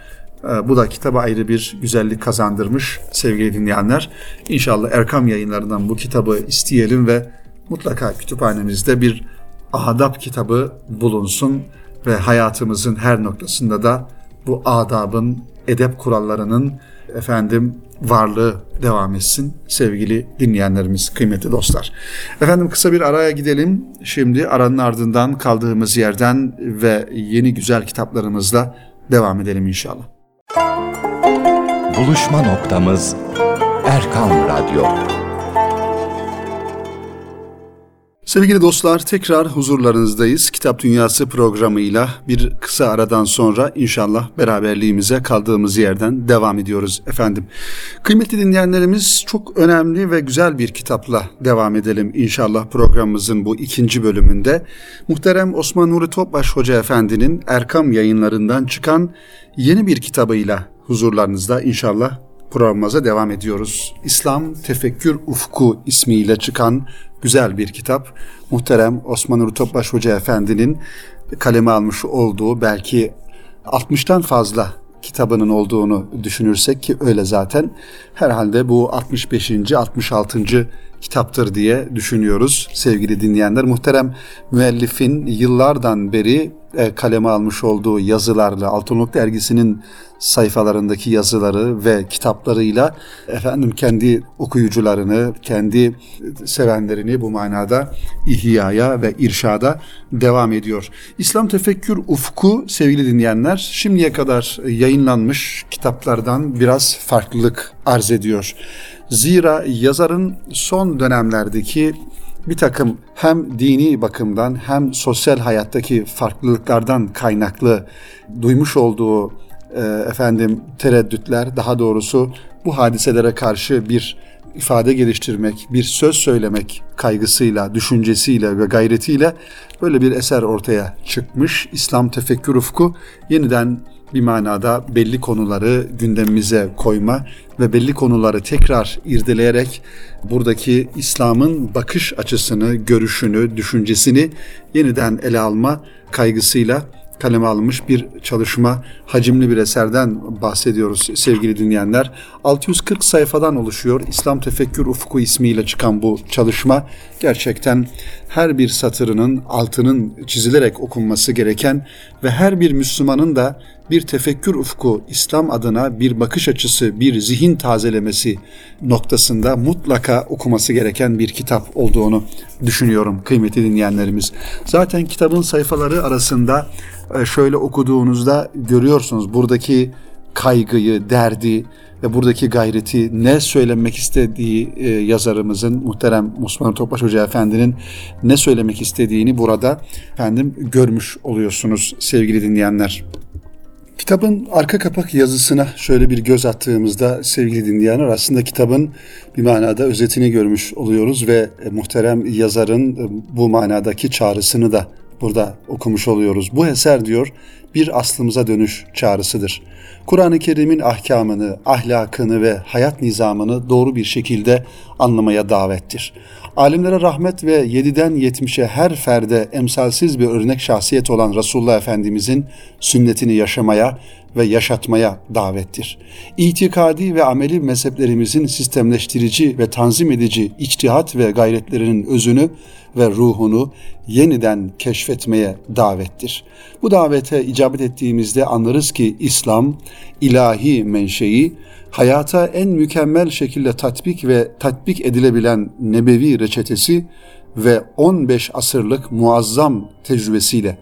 Ee, 0.43 0.69
bu 0.69 0.77
da 0.77 0.89
kitaba 0.89 1.19
ayrı 1.19 1.47
bir 1.47 1.77
güzellik 1.81 2.21
kazandırmış 2.21 2.99
sevgili 3.11 3.53
dinleyenler. 3.53 4.09
İnşallah 4.49 4.91
Erkam 4.91 5.27
yayınlarından 5.27 5.89
bu 5.89 5.95
kitabı 5.95 6.39
isteyelim 6.47 7.07
ve 7.07 7.29
mutlaka 7.69 8.13
kütüphanemizde 8.13 9.01
bir 9.01 9.25
adab 9.73 10.15
kitabı 10.15 10.71
bulunsun 10.89 11.63
ve 12.07 12.15
hayatımızın 12.15 12.95
her 12.95 13.23
noktasında 13.23 13.83
da 13.83 14.09
bu 14.47 14.61
adabın, 14.65 15.43
edep 15.67 15.97
kurallarının 15.99 16.73
efendim 17.15 17.75
varlığı 18.01 18.55
devam 18.81 19.15
etsin 19.15 19.53
sevgili 19.67 20.27
dinleyenlerimiz, 20.39 21.09
kıymetli 21.13 21.51
dostlar. 21.51 21.91
Efendim 22.41 22.69
kısa 22.69 22.91
bir 22.91 23.01
araya 23.01 23.31
gidelim. 23.31 23.85
Şimdi 24.03 24.47
aranın 24.47 24.77
ardından 24.77 25.37
kaldığımız 25.37 25.97
yerden 25.97 26.55
ve 26.59 27.09
yeni 27.13 27.53
güzel 27.53 27.85
kitaplarımızla 27.85 28.75
devam 29.11 29.41
edelim 29.41 29.67
inşallah. 29.67 30.03
Buluşma 31.97 32.41
noktamız 32.41 33.15
Erkam 33.85 34.29
Radyo. 34.29 35.14
Sevgili 38.35 38.61
dostlar 38.61 38.99
tekrar 38.99 39.47
huzurlarınızdayız. 39.47 40.49
Kitap 40.49 40.79
Dünyası 40.79 41.25
programıyla 41.25 42.09
bir 42.27 42.53
kısa 42.61 42.85
aradan 42.85 43.23
sonra 43.23 43.71
inşallah 43.75 44.29
beraberliğimize 44.37 45.23
kaldığımız 45.23 45.77
yerden 45.77 46.27
devam 46.27 46.59
ediyoruz 46.59 47.03
efendim. 47.07 47.45
Kıymetli 48.03 48.37
dinleyenlerimiz 48.37 49.23
çok 49.27 49.57
önemli 49.57 50.11
ve 50.11 50.19
güzel 50.19 50.57
bir 50.57 50.67
kitapla 50.67 51.29
devam 51.41 51.75
edelim 51.75 52.11
inşallah 52.15 52.65
programımızın 52.65 53.45
bu 53.45 53.55
ikinci 53.55 54.03
bölümünde. 54.03 54.65
Muhterem 55.07 55.55
Osman 55.55 55.89
Nuri 55.89 56.09
Topbaş 56.09 56.55
Hoca 56.55 56.79
Efendi'nin 56.79 57.41
Erkam 57.47 57.91
yayınlarından 57.91 58.65
çıkan 58.65 59.13
yeni 59.57 59.87
bir 59.87 60.01
kitabıyla 60.01 60.67
huzurlarınızda 60.87 61.61
inşallah 61.61 62.19
programımıza 62.51 63.05
devam 63.05 63.31
ediyoruz. 63.31 63.95
İslam 64.03 64.53
Tefekkür 64.53 65.19
Ufku 65.27 65.77
ismiyle 65.85 66.35
çıkan 66.35 66.87
güzel 67.21 67.57
bir 67.57 67.67
kitap. 67.67 68.07
Muhterem 68.51 69.01
Osman 69.05 69.39
Nuri 69.39 69.53
Topbaş 69.53 69.93
Hoca 69.93 70.15
Efendi'nin 70.15 70.77
kaleme 71.39 71.71
almış 71.71 72.05
olduğu 72.05 72.61
belki 72.61 73.13
60'tan 73.65 74.21
fazla 74.21 74.73
kitabının 75.01 75.49
olduğunu 75.49 76.07
düşünürsek 76.23 76.83
ki 76.83 76.97
öyle 76.99 77.25
zaten 77.25 77.71
herhalde 78.13 78.69
bu 78.69 78.93
65. 78.93 79.51
66. 79.71 80.67
kitaptır 81.01 81.55
diye 81.55 81.89
düşünüyoruz 81.95 82.67
sevgili 82.73 83.21
dinleyenler. 83.21 83.63
Muhterem 83.63 84.15
müellifin 84.51 85.25
yıllardan 85.25 86.13
beri 86.13 86.51
e, 86.77 86.95
kaleme 86.95 87.29
almış 87.29 87.63
olduğu 87.63 87.99
yazılarla 87.99 88.67
Altınoluk 88.67 89.13
dergisinin 89.13 89.81
sayfalarındaki 90.19 91.09
yazıları 91.09 91.85
ve 91.85 92.07
kitaplarıyla 92.09 92.95
efendim 93.27 93.71
kendi 93.71 94.23
okuyucularını, 94.39 95.33
kendi 95.41 95.95
sevenlerini 96.45 97.21
bu 97.21 97.31
manada 97.31 97.91
ihyaya 98.27 99.01
ve 99.01 99.13
irşada 99.19 99.81
devam 100.11 100.53
ediyor. 100.53 100.89
İslam 101.17 101.47
Tefekkür 101.47 101.99
Ufku 102.07 102.65
sevgili 102.67 103.05
dinleyenler 103.05 103.69
şimdiye 103.71 104.11
kadar 104.11 104.59
yayınlanmış 104.67 105.65
kitaplardan 105.71 106.59
biraz 106.59 106.97
farklılık 106.97 107.73
arz 107.85 108.11
ediyor. 108.11 108.55
Zira 109.09 109.63
yazarın 109.67 110.35
son 110.51 110.99
dönemlerdeki 110.99 111.93
bir 112.47 112.57
takım 112.57 112.97
hem 113.15 113.59
dini 113.59 114.01
bakımdan 114.01 114.55
hem 114.55 114.93
sosyal 114.93 115.39
hayattaki 115.39 116.05
farklılıklardan 116.05 117.07
kaynaklı 117.07 117.85
duymuş 118.41 118.77
olduğu 118.77 119.31
e, 119.75 119.81
efendim 120.09 120.61
tereddütler 120.77 121.55
daha 121.55 121.79
doğrusu 121.79 122.31
bu 122.65 122.77
hadiselere 122.77 123.35
karşı 123.35 123.89
bir 123.89 124.17
ifade 124.55 124.93
geliştirmek, 124.93 125.67
bir 125.69 125.83
söz 125.83 126.15
söylemek 126.15 126.83
kaygısıyla, 126.95 127.73
düşüncesiyle 127.73 128.57
ve 128.57 128.65
gayretiyle 128.65 129.33
böyle 129.81 130.01
bir 130.01 130.11
eser 130.11 130.41
ortaya 130.41 130.97
çıkmış. 131.05 131.69
İslam 131.71 132.09
Tefekkür 132.09 132.55
Ufku 132.55 132.95
yeniden 133.29 133.79
bir 134.15 134.21
manada 134.21 134.85
belli 134.95 135.21
konuları 135.21 135.87
gündemimize 135.99 136.69
koyma 136.77 137.25
ve 137.59 137.73
belli 137.73 137.93
konuları 137.93 138.41
tekrar 138.43 138.99
irdeleyerek 139.05 139.81
buradaki 140.23 140.89
İslam'ın 140.95 141.75
bakış 141.75 142.13
açısını, 142.17 142.75
görüşünü, 142.75 143.57
düşüncesini 143.57 144.29
yeniden 144.73 145.19
ele 145.23 145.39
alma 145.39 145.81
kaygısıyla 146.11 146.81
kaleme 147.19 147.47
alınmış 147.47 147.89
bir 147.89 148.05
çalışma, 148.23 148.83
hacimli 149.05 149.49
bir 149.49 149.57
eserden 149.57 150.41
bahsediyoruz 150.41 151.09
sevgili 151.15 151.57
dinleyenler. 151.57 152.11
640 152.43 153.05
sayfadan 153.05 153.55
oluşuyor. 153.55 154.01
İslam 154.07 154.39
Tefekkür 154.39 154.85
Ufku 154.85 155.19
ismiyle 155.19 155.65
çıkan 155.65 156.01
bu 156.01 156.19
çalışma 156.29 156.87
gerçekten 157.19 157.87
her 158.35 158.57
bir 158.57 158.69
satırının 158.69 159.41
altının 159.49 160.13
çizilerek 160.27 160.79
okunması 160.79 161.31
gereken 161.31 161.85
ve 162.23 162.31
her 162.31 162.59
bir 162.59 162.71
Müslümanın 162.71 163.35
da 163.35 163.59
bir 163.91 164.01
tefekkür 164.01 164.55
ufku, 164.55 165.01
İslam 165.09 165.51
adına 165.51 165.99
bir 165.99 166.19
bakış 166.19 166.49
açısı, 166.49 166.99
bir 166.99 167.19
zihin 167.19 167.55
tazelemesi 167.55 168.35
noktasında 168.81 169.55
mutlaka 169.55 170.25
okuması 170.29 170.73
gereken 170.73 171.19
bir 171.19 171.27
kitap 171.27 171.77
olduğunu 171.77 172.23
düşünüyorum 172.65 173.21
kıymetli 173.25 173.63
dinleyenlerimiz. 173.63 174.31
Zaten 174.65 175.05
kitabın 175.05 175.41
sayfaları 175.41 176.03
arasında 176.03 176.67
e, 177.21 177.25
şöyle 177.25 177.57
okuduğunuzda 177.57 178.51
görüyorsunuz 178.55 179.33
buradaki 179.33 179.91
kaygıyı, 180.33 181.09
derdi 181.09 181.65
ve 182.05 182.13
buradaki 182.13 182.49
gayreti 182.49 183.23
ne 183.23 183.39
söylemek 183.39 183.95
istediği 183.95 184.73
e, 184.77 184.89
yazarımızın 184.89 185.83
muhterem 185.83 186.33
Osman 186.43 186.73
Topbaş 186.73 187.01
Hoca 187.01 187.23
Efendi'nin 187.23 187.75
ne 188.23 188.37
söylemek 188.37 188.81
istediğini 188.81 189.37
burada 189.37 189.81
efendim 190.13 190.55
görmüş 190.57 191.17
oluyorsunuz 191.23 191.95
sevgili 191.99 192.41
dinleyenler. 192.41 193.05
Kitabın 193.97 194.47
arka 194.51 194.79
kapak 194.79 195.13
yazısına 195.13 195.67
şöyle 195.75 196.09
bir 196.09 196.17
göz 196.17 196.45
attığımızda 196.45 197.23
sevgili 197.23 197.65
dinleyenler 197.65 198.05
aslında 198.05 198.43
kitabın 198.43 198.89
bir 199.37 199.43
manada 199.43 199.83
özetini 199.83 200.31
görmüş 200.31 200.73
oluyoruz 200.73 201.27
ve 201.27 201.49
e, 201.65 201.69
muhterem 201.69 202.25
yazarın 202.25 202.91
e, 202.95 203.09
bu 203.37 203.49
manadaki 203.49 204.09
çağrısını 204.09 204.71
da 204.71 204.87
burada 205.21 205.53
okumuş 205.67 206.07
oluyoruz. 206.07 206.49
Bu 206.53 206.67
eser 206.67 207.05
diyor 207.05 207.33
bir 207.75 207.99
aslımıza 207.99 208.47
dönüş 208.47 208.85
çağrısıdır. 208.93 209.61
Kur'an-ı 210.05 210.39
Kerim'in 210.39 210.79
ahkamını, 210.79 211.59
ahlakını 211.65 212.41
ve 212.41 212.57
hayat 212.57 213.01
nizamını 213.01 213.69
doğru 213.69 213.95
bir 213.95 214.03
şekilde 214.03 214.63
anlamaya 214.99 215.49
davettir. 215.49 216.13
Alimlere 216.57 217.01
rahmet 217.01 217.43
ve 217.43 217.65
7'den 217.65 218.11
70'e 218.11 218.67
her 218.67 218.95
ferde 218.95 219.49
emsalsiz 219.51 220.19
bir 220.19 220.27
örnek 220.27 220.61
şahsiyet 220.61 221.09
olan 221.09 221.35
Resulullah 221.35 221.77
Efendimizin 221.77 222.45
sünnetini 222.79 223.33
yaşamaya 223.33 223.97
ve 224.35 224.45
yaşatmaya 224.45 225.19
davettir. 225.35 225.97
İtikadi 226.37 227.15
ve 227.15 227.23
ameli 227.23 227.59
mezheplerimizin 227.59 228.45
sistemleştirici 228.45 229.57
ve 229.57 229.69
tanzim 229.69 230.11
edici 230.11 230.51
içtihat 230.59 231.15
ve 231.15 231.31
gayretlerinin 231.31 232.03
özünü 232.03 232.49
ve 232.97 233.09
ruhunu 233.09 233.71
yeniden 234.07 234.71
keşfetmeye 234.79 235.55
davettir. 235.75 236.43
Bu 236.81 236.91
davete 236.91 237.45
icabet 237.45 237.81
ettiğimizde 237.81 238.45
anlarız 238.45 238.91
ki 238.91 239.15
İslam 239.19 239.77
ilahi 240.21 240.83
menşei 240.83 241.53
hayata 241.91 242.47
en 242.47 242.67
mükemmel 242.67 243.29
şekilde 243.29 243.73
tatbik 243.73 244.27
ve 244.27 244.51
tatbik 244.59 245.05
edilebilen 245.05 245.69
nebevi 245.79 246.39
reçetesi 246.39 247.05
ve 247.57 247.83
15 247.97 248.51
asırlık 248.53 249.11
muazzam 249.11 249.89
tecrübesiyle 250.03 250.77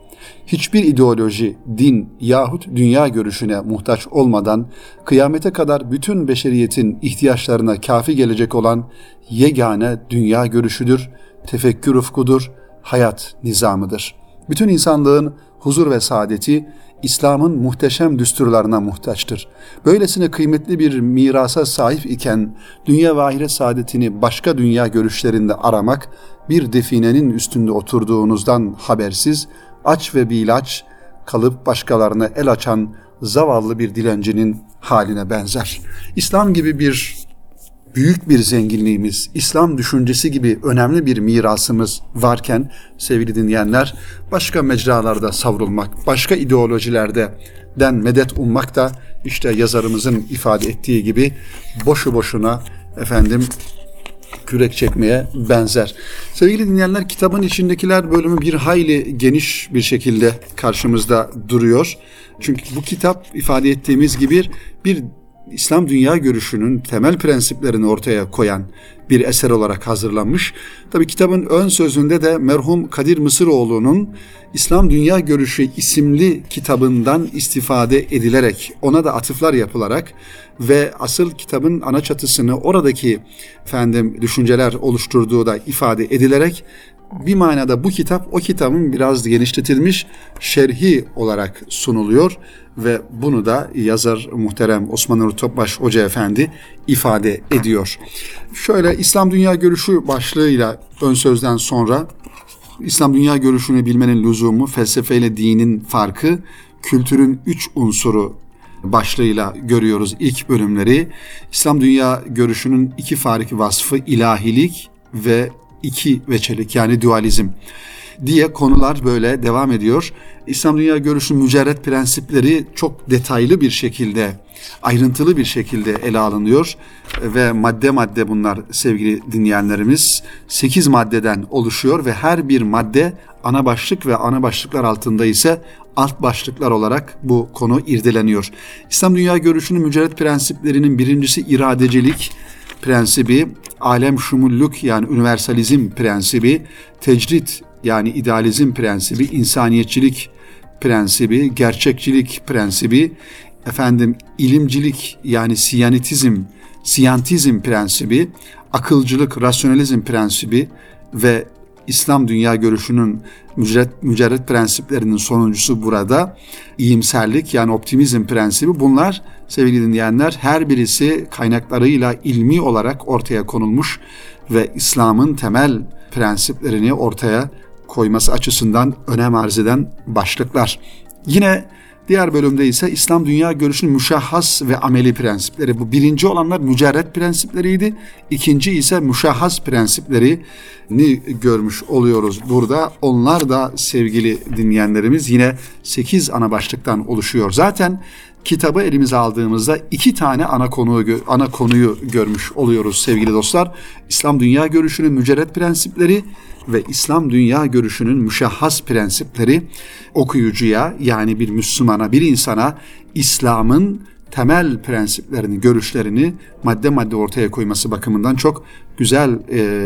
hiçbir 0.48 0.84
ideoloji, 0.84 1.58
din 1.78 2.10
yahut 2.20 2.68
dünya 2.76 3.08
görüşüne 3.08 3.62
muhtaç 3.62 4.08
olmadan 4.08 4.68
kıyamete 5.06 5.52
kadar 5.54 5.92
bütün 5.92 6.28
beşeriyetin 6.28 7.00
ihtiyaçlarına 7.02 7.82
kafi 7.82 8.16
gelecek 8.16 8.56
olan 8.56 8.90
yegane 9.30 9.98
dünya 10.10 10.46
görüşüdür, 10.46 11.10
tefekkür 11.48 11.96
ufkudur, 11.96 12.52
hayat 12.82 13.36
nizamıdır. 13.44 14.16
Bütün 14.50 14.68
insanlığın 14.68 15.36
huzur 15.60 15.92
ve 15.92 16.00
saadeti 16.00 16.68
İslam'ın 17.04 17.62
muhteşem 17.62 18.20
düsturlarına 18.20 18.80
muhtaçtır. 18.80 19.48
Böylesine 19.86 20.32
kıymetli 20.32 20.80
bir 20.80 21.00
mirasa 21.00 21.66
sahip 21.66 22.06
iken 22.06 22.56
dünya 22.86 23.18
ve 23.18 23.22
ahiret 23.22 23.52
saadetini 23.52 24.22
başka 24.22 24.58
dünya 24.58 24.88
görüşlerinde 24.88 25.54
aramak 25.54 26.10
bir 26.50 26.74
definenin 26.74 27.30
üstünde 27.30 27.72
oturduğunuzdan 27.72 28.76
habersiz, 28.78 29.48
aç 29.86 30.16
ve 30.16 30.30
bilaç 30.30 30.84
kalıp 31.26 31.66
başkalarına 31.66 32.30
el 32.36 32.48
açan 32.48 32.96
zavallı 33.22 33.80
bir 33.80 33.96
dilencinin 33.96 34.64
haline 34.80 35.30
benzer. 35.30 35.82
İslam 36.16 36.54
gibi 36.54 36.80
bir 36.80 37.24
büyük 37.96 38.30
bir 38.30 38.40
zenginliğimiz, 38.40 39.30
İslam 39.34 39.78
düşüncesi 39.78 40.32
gibi 40.32 40.60
önemli 40.64 41.06
bir 41.06 41.18
mirasımız 41.18 42.02
varken 42.16 42.72
sevgili 42.98 43.36
dinleyenler 43.36 43.96
başka 44.32 44.62
mecralarda 44.64 45.32
savrulmak, 45.32 46.08
başka 46.08 46.36
ideolojilerde 46.36 47.30
den 47.80 47.96
medet 47.96 48.38
ummak 48.38 48.76
da 48.76 48.92
işte 49.26 49.52
yazarımızın 49.52 50.26
ifade 50.30 50.68
ettiği 50.68 51.04
gibi 51.04 51.34
boşu 51.86 52.14
boşuna 52.14 52.64
efendim 52.98 53.48
kürek 54.54 54.74
çekmeye 54.74 55.28
benzer. 55.50 55.96
Sevgili 56.34 56.68
dinleyenler 56.68 57.10
kitabın 57.10 57.42
içindekiler 57.42 58.12
bölümü 58.12 58.42
bir 58.42 58.54
hayli 58.54 59.18
geniş 59.18 59.70
bir 59.74 59.82
şekilde 59.82 60.32
karşımızda 60.56 61.32
duruyor. 61.50 61.98
Çünkü 62.40 62.76
bu 62.76 62.82
kitap 62.82 63.28
ifade 63.34 63.70
ettiğimiz 63.70 64.18
gibi 64.18 64.44
bir 64.86 65.04
İslam 65.52 65.90
dünya 65.90 66.18
görüşünün 66.18 66.80
temel 66.80 67.18
prensiplerini 67.18 67.88
ortaya 67.88 68.32
koyan 68.32 68.64
bir 69.10 69.22
eser 69.22 69.50
olarak 69.50 69.88
hazırlanmış. 69.88 70.54
Tabi 70.92 71.08
kitabın 71.08 71.46
ön 71.46 71.68
sözünde 71.68 72.22
de 72.22 72.38
merhum 72.38 72.90
Kadir 72.90 73.18
Mısıroğlu'nun 73.18 74.10
İslam 74.54 74.90
Dünya 74.90 75.20
Görüşü 75.20 75.70
isimli 75.78 76.44
kitabından 76.50 77.30
istifade 77.34 78.00
edilerek 78.00 78.74
ona 78.82 79.04
da 79.04 79.14
atıflar 79.14 79.54
yapılarak 79.54 80.14
ve 80.60 80.94
asıl 81.00 81.32
kitabın 81.32 81.82
ana 81.82 82.02
çatısını 82.02 82.60
oradaki 82.60 83.20
efendim 83.66 84.18
düşünceler 84.22 84.74
oluşturduğu 84.74 85.46
da 85.46 85.58
ifade 85.58 86.06
edilerek 86.06 86.64
bir 87.26 87.36
manada 87.36 87.84
bu 87.84 87.90
kitap 87.90 88.28
o 88.34 88.38
kitabın 88.38 88.94
biraz 88.94 89.28
genişletilmiş 89.28 90.06
şerhi 90.40 91.06
olarak 91.16 91.64
sunuluyor 91.70 92.38
ve 92.78 93.02
bunu 93.12 93.46
da 93.46 93.72
yazar 93.76 94.30
muhterem 94.32 94.94
Osman 94.94 95.20
Nuri 95.20 95.36
Topbaş 95.36 95.80
Hoca 95.80 96.06
Efendi 96.06 96.52
ifade 96.88 97.42
ediyor. 97.52 98.00
Şöyle 98.54 98.98
İslam 98.98 99.32
Dünya 99.32 99.56
Görüşü 99.56 100.08
başlığıyla 100.08 100.82
ön 101.02 101.14
sözden 101.14 101.58
sonra 101.58 102.08
İslam 102.80 103.14
Dünya 103.14 103.38
Görüşünü 103.38 103.86
bilmenin 103.86 104.24
lüzumu, 104.24 104.66
felsefeyle 104.66 105.38
dinin 105.38 105.80
farkı, 105.80 106.40
kültürün 106.82 107.40
üç 107.46 107.70
unsuru 107.76 108.43
başlığıyla 108.84 109.54
görüyoruz 109.62 110.16
ilk 110.20 110.50
bölümleri. 110.50 111.08
İslam 111.52 111.82
Dünya 111.82 112.22
Görüşünün 112.28 112.94
iki 112.98 113.16
farkı 113.16 113.60
vasfı 113.60 113.98
ilahilik 113.98 114.90
ve 115.14 115.50
iki 115.84 116.22
veçelik 116.30 116.76
yani 116.76 117.02
dualizm 117.02 117.48
diye 118.26 118.54
konular 118.54 119.06
böyle 119.06 119.44
devam 119.44 119.72
ediyor. 119.72 120.14
İslam 120.48 120.78
dünya 120.78 120.98
görüşünün 120.98 121.42
mücerret 121.42 121.84
prensipleri 121.84 122.66
çok 122.76 123.10
detaylı 123.10 123.62
bir 123.62 123.70
şekilde, 123.70 124.32
ayrıntılı 124.82 125.38
bir 125.38 125.46
şekilde 125.46 125.92
ele 125.92 126.20
alınıyor 126.20 126.76
ve 127.22 127.52
madde 127.52 127.92
madde 127.92 128.28
bunlar 128.28 128.60
sevgili 128.72 129.32
dinleyenlerimiz 129.32 130.24
8 130.48 130.88
maddeden 130.88 131.46
oluşuyor 131.50 132.06
ve 132.06 132.14
her 132.14 132.50
bir 132.50 132.62
madde 132.62 133.14
ana 133.44 133.66
başlık 133.66 134.06
ve 134.06 134.16
ana 134.16 134.44
başlıklar 134.44 134.84
altında 134.84 135.26
ise 135.26 135.62
alt 135.96 136.22
başlıklar 136.22 136.72
olarak 136.72 137.18
bu 137.24 137.50
konu 137.54 137.80
irdeleniyor. 137.80 138.50
İslam 138.90 139.16
dünya 139.16 139.38
görüşünün 139.38 139.82
mücerret 139.82 140.18
prensiplerinin 140.18 141.00
birincisi 141.00 141.42
iradecilik, 141.42 142.32
prensibi, 142.82 143.48
alem 143.82 144.20
şumulluk 144.20 144.84
yani 144.84 145.08
universalizm 145.08 145.90
prensibi, 145.90 146.62
tecrit 147.02 147.62
yani 147.84 148.10
idealizm 148.10 148.74
prensibi, 148.74 149.24
insaniyetçilik 149.24 150.30
prensibi, 150.82 151.56
gerçekçilik 151.56 152.42
prensibi, 152.48 153.12
efendim 153.66 154.16
ilimcilik 154.38 155.18
yani 155.24 155.58
siyanitizm, 155.58 156.38
siyantizm 156.84 157.62
prensibi, 157.62 158.30
akılcılık, 158.74 159.42
rasyonalizm 159.42 160.02
prensibi 160.02 160.70
ve 161.14 161.46
İslam 161.88 162.28
dünya 162.28 162.56
görüşünün 162.56 163.22
mücerret, 163.56 164.04
mücerret 164.04 164.48
prensiplerinin 164.48 165.18
sonuncusu 165.18 165.84
burada 165.84 166.38
iyimserlik 166.78 167.54
yani 167.54 167.72
optimizm 167.72 168.24
prensibi. 168.24 168.80
Bunlar 168.80 169.22
sevgili 169.48 169.82
dinleyenler 169.82 170.38
her 170.42 170.70
birisi 170.70 171.28
kaynaklarıyla 171.32 172.16
ilmi 172.24 172.62
olarak 172.62 173.08
ortaya 173.08 173.46
konulmuş 173.46 174.00
ve 174.52 174.72
İslam'ın 174.76 175.34
temel 175.34 175.82
prensiplerini 176.12 176.94
ortaya 176.94 177.50
koyması 177.88 178.32
açısından 178.32 178.96
önem 179.08 179.36
arz 179.36 179.60
eden 179.60 179.92
başlıklar. 180.08 180.80
Yine 181.26 181.66
Diğer 182.08 182.34
bölümde 182.34 182.68
ise 182.68 182.92
İslam 182.92 183.26
dünya 183.26 183.52
görüşünün 183.52 183.94
müşahhas 183.94 184.62
ve 184.62 184.78
ameli 184.78 185.14
prensipleri. 185.14 185.80
Bu 185.80 185.92
birinci 185.92 186.28
olanlar 186.28 186.60
mücerret 186.60 187.16
prensipleriydi. 187.16 187.96
İkinci 188.30 188.72
ise 188.72 189.00
müşahhas 189.00 189.62
prensiplerini 189.62 191.22
görmüş 191.42 191.84
oluyoruz 191.84 192.40
burada. 192.50 192.94
Onlar 193.02 193.50
da 193.50 193.72
sevgili 193.76 194.58
dinleyenlerimiz 194.58 195.30
yine 195.30 195.56
sekiz 195.84 196.30
ana 196.30 196.52
başlıktan 196.52 197.08
oluşuyor. 197.08 197.52
Zaten 197.52 198.04
kitabı 198.46 198.82
elimize 198.82 199.16
aldığımızda 199.16 199.78
iki 199.92 200.14
tane 200.14 200.46
ana 200.46 200.70
konuyu 200.70 201.20
ana 201.28 201.52
konuyu 201.52 201.98
görmüş 202.02 202.52
oluyoruz 202.52 203.02
sevgili 203.02 203.32
dostlar. 203.32 203.72
İslam 204.10 204.40
dünya 204.40 204.68
görüşünün 204.68 205.14
mücerret 205.14 205.56
prensipleri 205.56 206.24
ve 206.68 206.84
İslam 206.88 207.30
dünya 207.30 207.66
görüşünün 207.66 208.18
müşahhas 208.18 208.82
prensipleri 208.82 209.64
okuyucuya 210.14 210.94
yani 211.00 211.40
bir 211.40 211.50
Müslümana, 211.50 212.12
bir 212.12 212.22
insana 212.22 212.78
İslam'ın 213.16 214.02
temel 214.32 214.82
prensiplerini, 214.82 215.62
görüşlerini 215.62 216.34
madde 216.64 216.90
madde 216.90 217.16
ortaya 217.16 217.52
koyması 217.52 217.92
bakımından 217.92 218.36
çok 218.36 218.66
güzel 218.98 219.40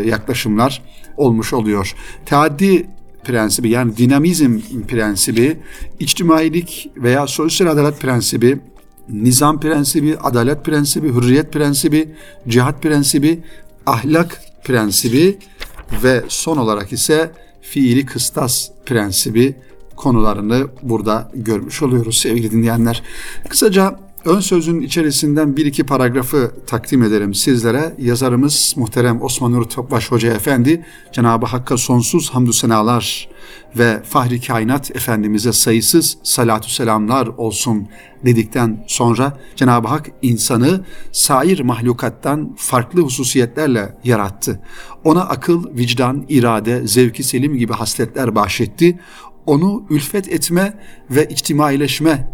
yaklaşımlar 0.06 0.84
olmuş 1.18 1.54
oluyor. 1.54 1.96
Teaddi 2.26 2.88
prensibi 3.28 3.70
yani 3.70 3.98
dinamizm 3.98 4.60
prensibi, 4.88 5.58
içtimailik 6.00 6.92
veya 6.98 7.28
sosyal 7.28 7.68
adalet 7.68 8.02
prensibi, 8.02 8.60
nizam 9.10 9.60
prensibi, 9.60 10.18
adalet 10.18 10.66
prensibi, 10.66 11.08
hürriyet 11.14 11.54
prensibi, 11.54 12.10
cihat 12.48 12.84
prensibi, 12.84 13.40
ahlak 13.86 14.42
prensibi 14.64 15.38
ve 16.04 16.24
son 16.28 16.58
olarak 16.58 16.94
ise 16.94 17.32
fiili 17.62 18.06
kıstas 18.06 18.70
prensibi 18.86 19.56
konularını 19.96 20.68
burada 20.84 21.32
görmüş 21.36 21.82
oluyoruz 21.82 22.18
sevgili 22.18 22.52
dinleyenler. 22.52 23.04
Kısaca 23.50 24.00
ön 24.28 24.40
sözün 24.40 24.82
içerisinden 24.82 25.58
bir 25.58 25.66
iki 25.66 25.84
paragrafı 25.84 26.52
takdim 26.68 27.04
ederim 27.04 27.34
sizlere. 27.34 27.96
Yazarımız 27.98 28.74
muhterem 28.78 29.22
Osman 29.22 29.52
Nur 29.52 29.64
Topbaş 29.64 30.12
Hoca 30.12 30.34
Efendi 30.34 30.86
Cenab-ı 31.12 31.46
Hakk'a 31.46 31.78
sonsuz 31.78 32.30
hamdü 32.30 32.54
senalar 32.54 33.30
ve 33.78 34.04
Fahri 34.04 34.42
Kainat 34.42 34.96
Efendimiz'e 34.96 35.54
sayısız 35.54 36.18
salatu 36.24 36.70
selamlar 36.70 37.28
olsun 37.28 37.88
dedikten 38.26 38.86
sonra 38.88 39.38
Cenab-ı 39.56 39.88
Hak 39.88 40.12
insanı 40.22 40.86
sair 41.12 41.60
mahlukattan 41.60 42.56
farklı 42.58 43.02
hususiyetlerle 43.02 43.98
yarattı. 44.04 44.62
Ona 45.04 45.22
akıl, 45.22 45.78
vicdan, 45.78 46.26
irade, 46.30 46.88
zevki 46.88 47.24
selim 47.24 47.58
gibi 47.58 47.74
hasletler 47.74 48.36
bahşetti. 48.36 49.00
Onu 49.46 49.86
ülfet 49.90 50.28
etme 50.32 50.80
ve 51.10 51.28
içtimaileşme 51.30 52.30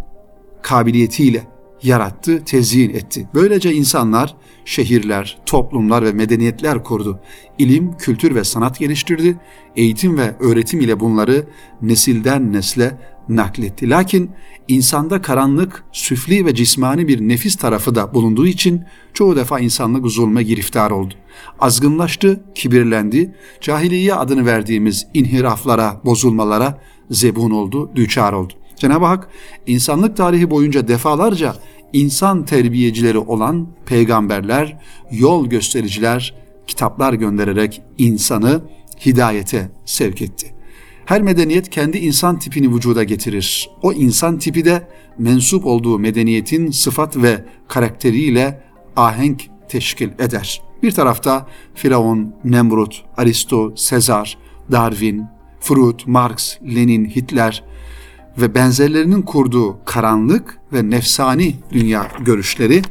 kabiliyetiyle 0.62 1.53
yarattı, 1.84 2.46
tezyin 2.46 2.90
etti. 2.90 3.28
Böylece 3.34 3.74
insanlar 3.74 4.36
şehirler, 4.66 5.38
toplumlar 5.46 6.06
ve 6.06 6.12
medeniyetler 6.12 6.84
kurdu. 6.84 7.20
İlim, 7.58 7.98
kültür 7.98 8.36
ve 8.36 8.44
sanat 8.44 8.80
geliştirdi. 8.80 9.38
Eğitim 9.76 10.18
ve 10.18 10.36
öğretim 10.40 10.82
ile 10.82 11.00
bunları 11.00 11.48
nesilden 11.82 12.54
nesle 12.54 12.98
nakletti. 13.30 13.90
Lakin 13.90 14.32
insanda 14.68 15.22
karanlık, 15.22 15.84
süfli 15.92 16.46
ve 16.46 16.56
cismani 16.56 17.08
bir 17.08 17.22
nefis 17.22 17.56
tarafı 17.56 17.96
da 17.96 18.14
bulunduğu 18.14 18.48
için 18.48 18.84
çoğu 19.14 19.36
defa 19.36 19.60
insanlık 19.60 20.08
zulme 20.08 20.44
giriftar 20.44 20.92
oldu. 20.92 21.14
Azgınlaştı, 21.60 22.44
kibirlendi, 22.56 23.36
cahiliye 23.62 24.14
adını 24.14 24.46
verdiğimiz 24.46 25.08
inhiraflara, 25.14 26.02
bozulmalara 26.06 26.82
zebun 27.10 27.52
oldu, 27.52 27.92
düçar 27.96 28.34
oldu. 28.34 28.54
Cenab-ı 28.76 29.06
Hak 29.06 29.30
insanlık 29.68 30.18
tarihi 30.18 30.50
boyunca 30.50 30.88
defalarca 30.88 31.56
insan 31.94 32.46
terbiyecileri 32.46 33.18
olan 33.18 33.68
peygamberler, 33.86 34.78
yol 35.12 35.48
göstericiler, 35.48 36.34
kitaplar 36.68 37.14
göndererek 37.14 37.82
insanı 37.98 38.62
hidayete 39.06 39.72
sevk 39.86 40.22
etti. 40.22 40.54
Her 41.06 41.22
medeniyet 41.22 41.70
kendi 41.70 41.98
insan 41.98 42.40
tipini 42.40 42.76
vücuda 42.76 43.04
getirir. 43.04 43.70
O 43.82 43.94
insan 43.94 44.40
tipi 44.40 44.66
de 44.66 44.88
mensup 45.18 45.66
olduğu 45.66 46.00
medeniyetin 46.00 46.72
sıfat 46.72 47.18
ve 47.18 47.46
karakteriyle 47.68 48.64
ahenk 48.96 49.42
teşkil 49.70 50.10
eder. 50.20 50.62
Bir 50.84 50.92
tarafta 50.92 51.48
Firavun, 51.76 52.36
Nemrut, 52.44 53.04
Aristo, 53.18 53.74
Sezar, 53.76 54.38
Darwin, 54.72 55.26
Freud, 55.60 56.00
Marx, 56.06 56.58
Lenin, 56.76 57.06
Hitler 57.06 57.64
ve 58.38 58.56
benzerlerinin 58.56 59.22
kurduğu 59.22 59.80
karanlık 59.86 60.60
ve 60.74 60.90
nefsani 60.90 61.56
dünya 61.72 62.12
görüşleri, 62.26 62.82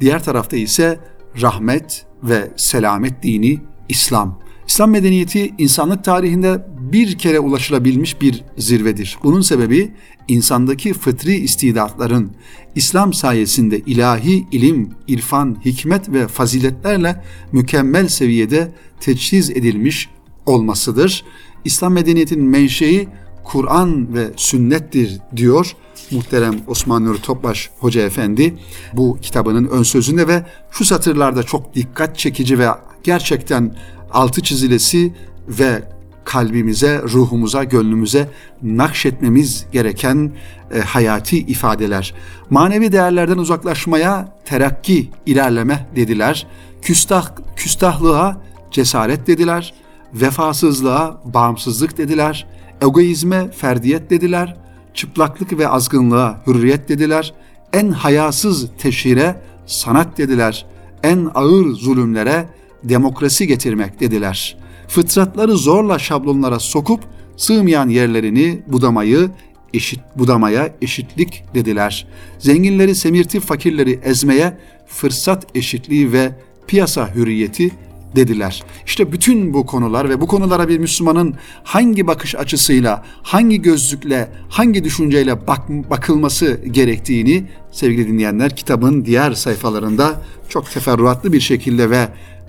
diğer 0.00 0.24
tarafta 0.24 0.56
ise 0.56 1.00
rahmet 1.42 2.06
ve 2.22 2.50
selamet 2.56 3.22
dini 3.22 3.58
İslam. 3.88 4.40
İslam 4.68 4.90
medeniyeti 4.90 5.54
insanlık 5.58 6.04
tarihinde 6.04 6.66
bir 6.92 7.18
kere 7.18 7.40
ulaşılabilmiş 7.40 8.20
bir 8.20 8.44
zirvedir. 8.58 9.18
Bunun 9.22 9.40
sebebi 9.40 9.94
insandaki 10.28 10.92
fıtri 10.92 11.34
istidatların 11.34 12.30
İslam 12.74 13.12
sayesinde 13.12 13.78
ilahi 13.78 14.46
ilim, 14.52 14.90
irfan, 15.08 15.56
hikmet 15.64 16.08
ve 16.08 16.28
faziletlerle 16.28 17.24
mükemmel 17.52 18.08
seviyede 18.08 18.72
teçhiz 19.00 19.50
edilmiş 19.50 20.08
olmasıdır. 20.46 21.24
İslam 21.64 21.92
medeniyetinin 21.92 22.44
menşei 22.44 23.08
Kur'an 23.44 24.14
ve 24.14 24.30
sünnettir 24.36 25.18
diyor 25.36 25.76
muhterem 26.10 26.54
Osman 26.66 27.04
Nuri 27.04 27.22
Topbaş 27.22 27.70
Hoca 27.78 28.02
Efendi 28.02 28.54
bu 28.92 29.18
kitabının 29.22 29.68
ön 29.68 29.82
sözünde 29.82 30.28
ve 30.28 30.44
şu 30.70 30.84
satırlarda 30.84 31.42
çok 31.42 31.74
dikkat 31.74 32.18
çekici 32.18 32.58
ve 32.58 32.68
gerçekten 33.02 33.76
altı 34.12 34.42
çizilesi 34.42 35.14
ve 35.48 35.82
kalbimize, 36.24 37.02
ruhumuza, 37.02 37.64
gönlümüze 37.64 38.28
nakşetmemiz 38.62 39.66
gereken 39.72 40.32
e, 40.74 40.80
hayati 40.80 41.38
ifadeler. 41.38 42.14
Manevi 42.50 42.92
değerlerden 42.92 43.38
uzaklaşmaya 43.38 44.36
terakki, 44.44 45.10
ilerleme 45.26 45.86
dediler. 45.96 46.46
Küstah, 46.82 47.30
küstahlığa 47.56 48.40
cesaret 48.70 49.26
dediler. 49.26 49.74
Vefasızlığa 50.14 51.20
bağımsızlık 51.24 51.98
dediler. 51.98 52.46
Egoizme 52.82 53.50
ferdiyet 53.50 54.10
dediler. 54.10 54.56
Çıplaklık 54.94 55.58
ve 55.58 55.68
azgınlığa 55.68 56.42
hürriyet 56.46 56.88
dediler. 56.88 57.34
En 57.72 57.90
hayasız 57.90 58.68
teşhire 58.78 59.42
sanat 59.66 60.18
dediler. 60.18 60.66
En 61.02 61.30
ağır 61.34 61.74
zulümlere 61.74 62.48
demokrasi 62.84 63.46
getirmek 63.46 64.00
dediler. 64.00 64.56
Fıtratları 64.88 65.56
zorla 65.56 65.98
şablonlara 65.98 66.58
sokup 66.58 67.00
sığmayan 67.36 67.88
yerlerini 67.88 68.62
budamayı 68.66 69.30
eşit 69.74 70.00
budamaya 70.16 70.74
eşitlik 70.82 71.44
dediler. 71.54 72.06
Zenginleri 72.38 72.94
semirtip 72.94 73.42
fakirleri 73.42 74.00
ezmeye 74.04 74.58
fırsat 74.86 75.46
eşitliği 75.56 76.12
ve 76.12 76.32
piyasa 76.66 77.14
hürriyeti 77.14 77.70
dediler. 78.16 78.62
İşte 78.86 79.12
bütün 79.12 79.54
bu 79.54 79.66
konular 79.66 80.08
ve 80.08 80.20
bu 80.20 80.26
konulara 80.26 80.68
bir 80.68 80.78
Müslümanın 80.78 81.34
hangi 81.64 82.06
bakış 82.06 82.34
açısıyla, 82.34 83.04
hangi 83.22 83.62
gözlükle, 83.62 84.28
hangi 84.48 84.84
düşünceyle 84.84 85.46
bak, 85.46 85.68
bakılması 85.68 86.60
gerektiğini 86.70 87.44
sevgili 87.72 88.08
dinleyenler 88.08 88.56
kitabın 88.56 89.04
diğer 89.04 89.32
sayfalarında 89.32 90.22
çok 90.48 90.70
teferruatlı 90.70 91.32
bir 91.32 91.40
şekilde 91.40 91.90
ve 91.90 92.08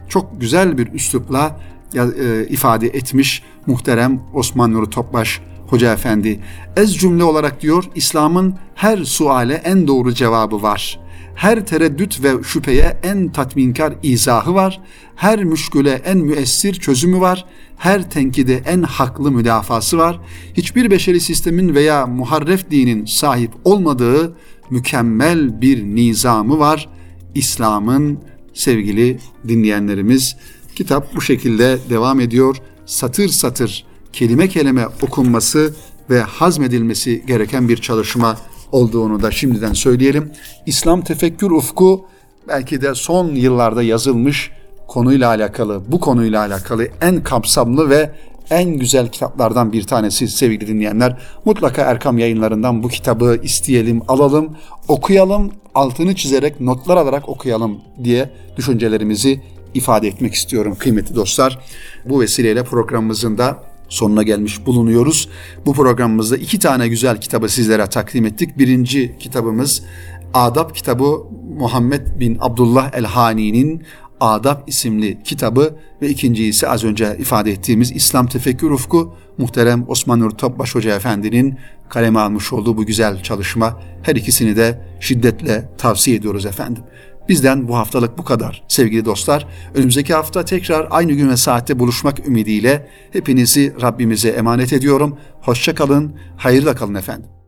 çok 0.10 0.42
güzel 0.42 0.78
bir 0.78 0.94
üslupla 0.94 1.60
e, 1.96 2.48
ifade 2.50 2.88
etmiş 2.88 3.44
muhterem 3.68 4.22
Osman 4.34 4.74
Nuri 4.74 4.90
Topbaş 4.90 5.42
Hoca 5.68 5.94
Efendi. 5.94 6.40
Ez 6.78 6.98
cümle 6.98 7.24
olarak 7.24 7.62
diyor 7.62 7.84
İslam'ın 7.96 8.56
her 8.76 9.04
suale 9.04 9.54
en 9.54 9.88
doğru 9.88 10.14
cevabı 10.14 10.62
var. 10.62 11.00
Her 11.36 11.66
tereddüt 11.66 12.24
ve 12.24 12.44
şüpheye 12.44 13.00
en 13.04 13.32
tatminkar 13.32 13.94
izahı 14.04 14.54
var. 14.54 14.82
Her 15.16 15.44
müşküle 15.44 15.92
en 15.92 16.18
müessir 16.18 16.74
çözümü 16.74 17.20
var. 17.20 17.46
Her 17.78 18.10
tenkide 18.10 18.64
en 18.66 18.82
haklı 18.82 19.32
müdafası 19.32 19.98
var. 19.98 20.20
Hiçbir 20.54 20.92
beşeri 20.92 21.20
sistemin 21.20 21.76
veya 21.76 22.08
muharref 22.08 22.72
dinin 22.72 23.06
sahip 23.06 23.52
olmadığı 23.64 24.36
mükemmel 24.70 25.62
bir 25.62 25.84
nizamı 25.84 26.60
var. 26.60 26.90
İslam'ın 27.36 28.20
sevgili 28.54 29.20
dinleyenlerimiz 29.48 30.36
kitap 30.76 31.16
bu 31.16 31.22
şekilde 31.22 31.78
devam 31.90 32.20
ediyor. 32.20 32.58
Satır 32.86 33.28
satır 33.28 33.86
kelime 34.14 34.48
kelime 34.48 34.88
okunması 35.02 35.74
ve 36.10 36.22
hazmedilmesi 36.22 37.24
gereken 37.28 37.70
bir 37.70 37.78
çalışma 37.78 38.38
olduğunu 38.72 39.22
da 39.22 39.32
şimdiden 39.32 39.74
söyleyelim. 39.74 40.32
İslam 40.66 41.02
tefekkür 41.02 41.52
ufku 41.52 42.06
belki 42.48 42.82
de 42.82 42.96
son 42.96 43.28
yıllarda 43.28 43.84
yazılmış 43.84 44.52
konuyla 44.88 45.28
alakalı, 45.28 45.82
bu 45.88 46.00
konuyla 46.00 46.42
alakalı 46.42 46.88
en 47.02 47.24
kapsamlı 47.24 47.90
ve 47.90 48.12
en 48.50 48.70
güzel 48.70 49.08
kitaplardan 49.08 49.74
bir 49.74 49.84
tanesi 49.84 50.28
sevgili 50.28 50.68
dinleyenler. 50.68 51.18
Mutlaka 51.46 51.82
Erkam 51.82 52.18
yayınlarından 52.18 52.84
bu 52.84 52.88
kitabı 52.88 53.40
isteyelim, 53.44 54.02
alalım, 54.08 54.58
okuyalım, 54.88 55.52
altını 55.76 56.16
çizerek 56.16 56.62
notlar 56.62 56.98
alarak 56.98 57.30
okuyalım 57.30 57.78
diye 58.04 58.30
düşüncelerimizi 58.58 59.42
ifade 59.74 60.08
etmek 60.08 60.34
istiyorum 60.34 60.76
kıymetli 60.80 61.16
dostlar. 61.16 61.60
Bu 62.06 62.22
vesileyle 62.22 62.64
programımızın 62.64 63.38
da 63.38 63.71
sonuna 63.92 64.24
gelmiş 64.24 64.66
bulunuyoruz. 64.66 65.30
Bu 65.66 65.74
programımızda 65.74 66.38
iki 66.38 66.60
tane 66.60 66.88
güzel 66.88 67.22
kitabı 67.22 67.50
sizlere 67.50 67.88
takdim 67.88 68.26
ettik. 68.26 68.58
Birinci 68.58 69.16
kitabımız 69.20 69.84
Adab 70.34 70.74
kitabı 70.74 71.18
Muhammed 71.58 72.20
bin 72.20 72.38
Abdullah 72.40 72.92
el-Hani'nin 72.94 73.84
Adab 74.20 74.68
isimli 74.68 75.24
kitabı 75.24 75.76
ve 76.02 76.10
ikinci 76.10 76.46
ise 76.46 76.68
az 76.68 76.84
önce 76.84 77.18
ifade 77.20 77.52
ettiğimiz 77.52 77.92
İslam 77.92 78.28
Tefekkür 78.28 78.72
Ufku 78.72 79.14
muhterem 79.38 79.86
Osman 79.88 80.20
Nur 80.20 80.32
Topbaş 80.32 80.76
Hoca 80.76 80.96
Efendi'nin 80.96 81.58
kaleme 81.90 82.20
almış 82.20 82.54
olduğu 82.54 82.78
bu 82.78 82.86
güzel 82.86 83.24
çalışma. 83.24 83.80
Her 84.04 84.16
ikisini 84.16 84.56
de 84.56 84.82
şiddetle 85.00 85.70
tavsiye 85.78 86.18
ediyoruz 86.18 86.46
efendim. 86.46 86.84
Bizden 87.30 87.68
bu 87.68 87.78
haftalık 87.78 88.18
bu 88.18 88.24
kadar 88.24 88.64
sevgili 88.68 89.06
dostlar. 89.06 89.48
Önümüzdeki 89.74 90.14
hafta 90.14 90.46
tekrar 90.46 90.88
aynı 90.90 91.12
gün 91.12 91.30
ve 91.30 91.38
saatte 91.38 91.80
buluşmak 91.80 92.28
ümidiyle 92.28 92.88
hepinizi 93.14 93.74
Rabbimize 93.82 94.30
emanet 94.30 94.74
ediyorum. 94.74 95.18
Hoşça 95.42 95.76
kalın, 95.76 96.16
hayırla 96.38 96.76
kalın 96.76 96.96
efendim. 96.96 97.41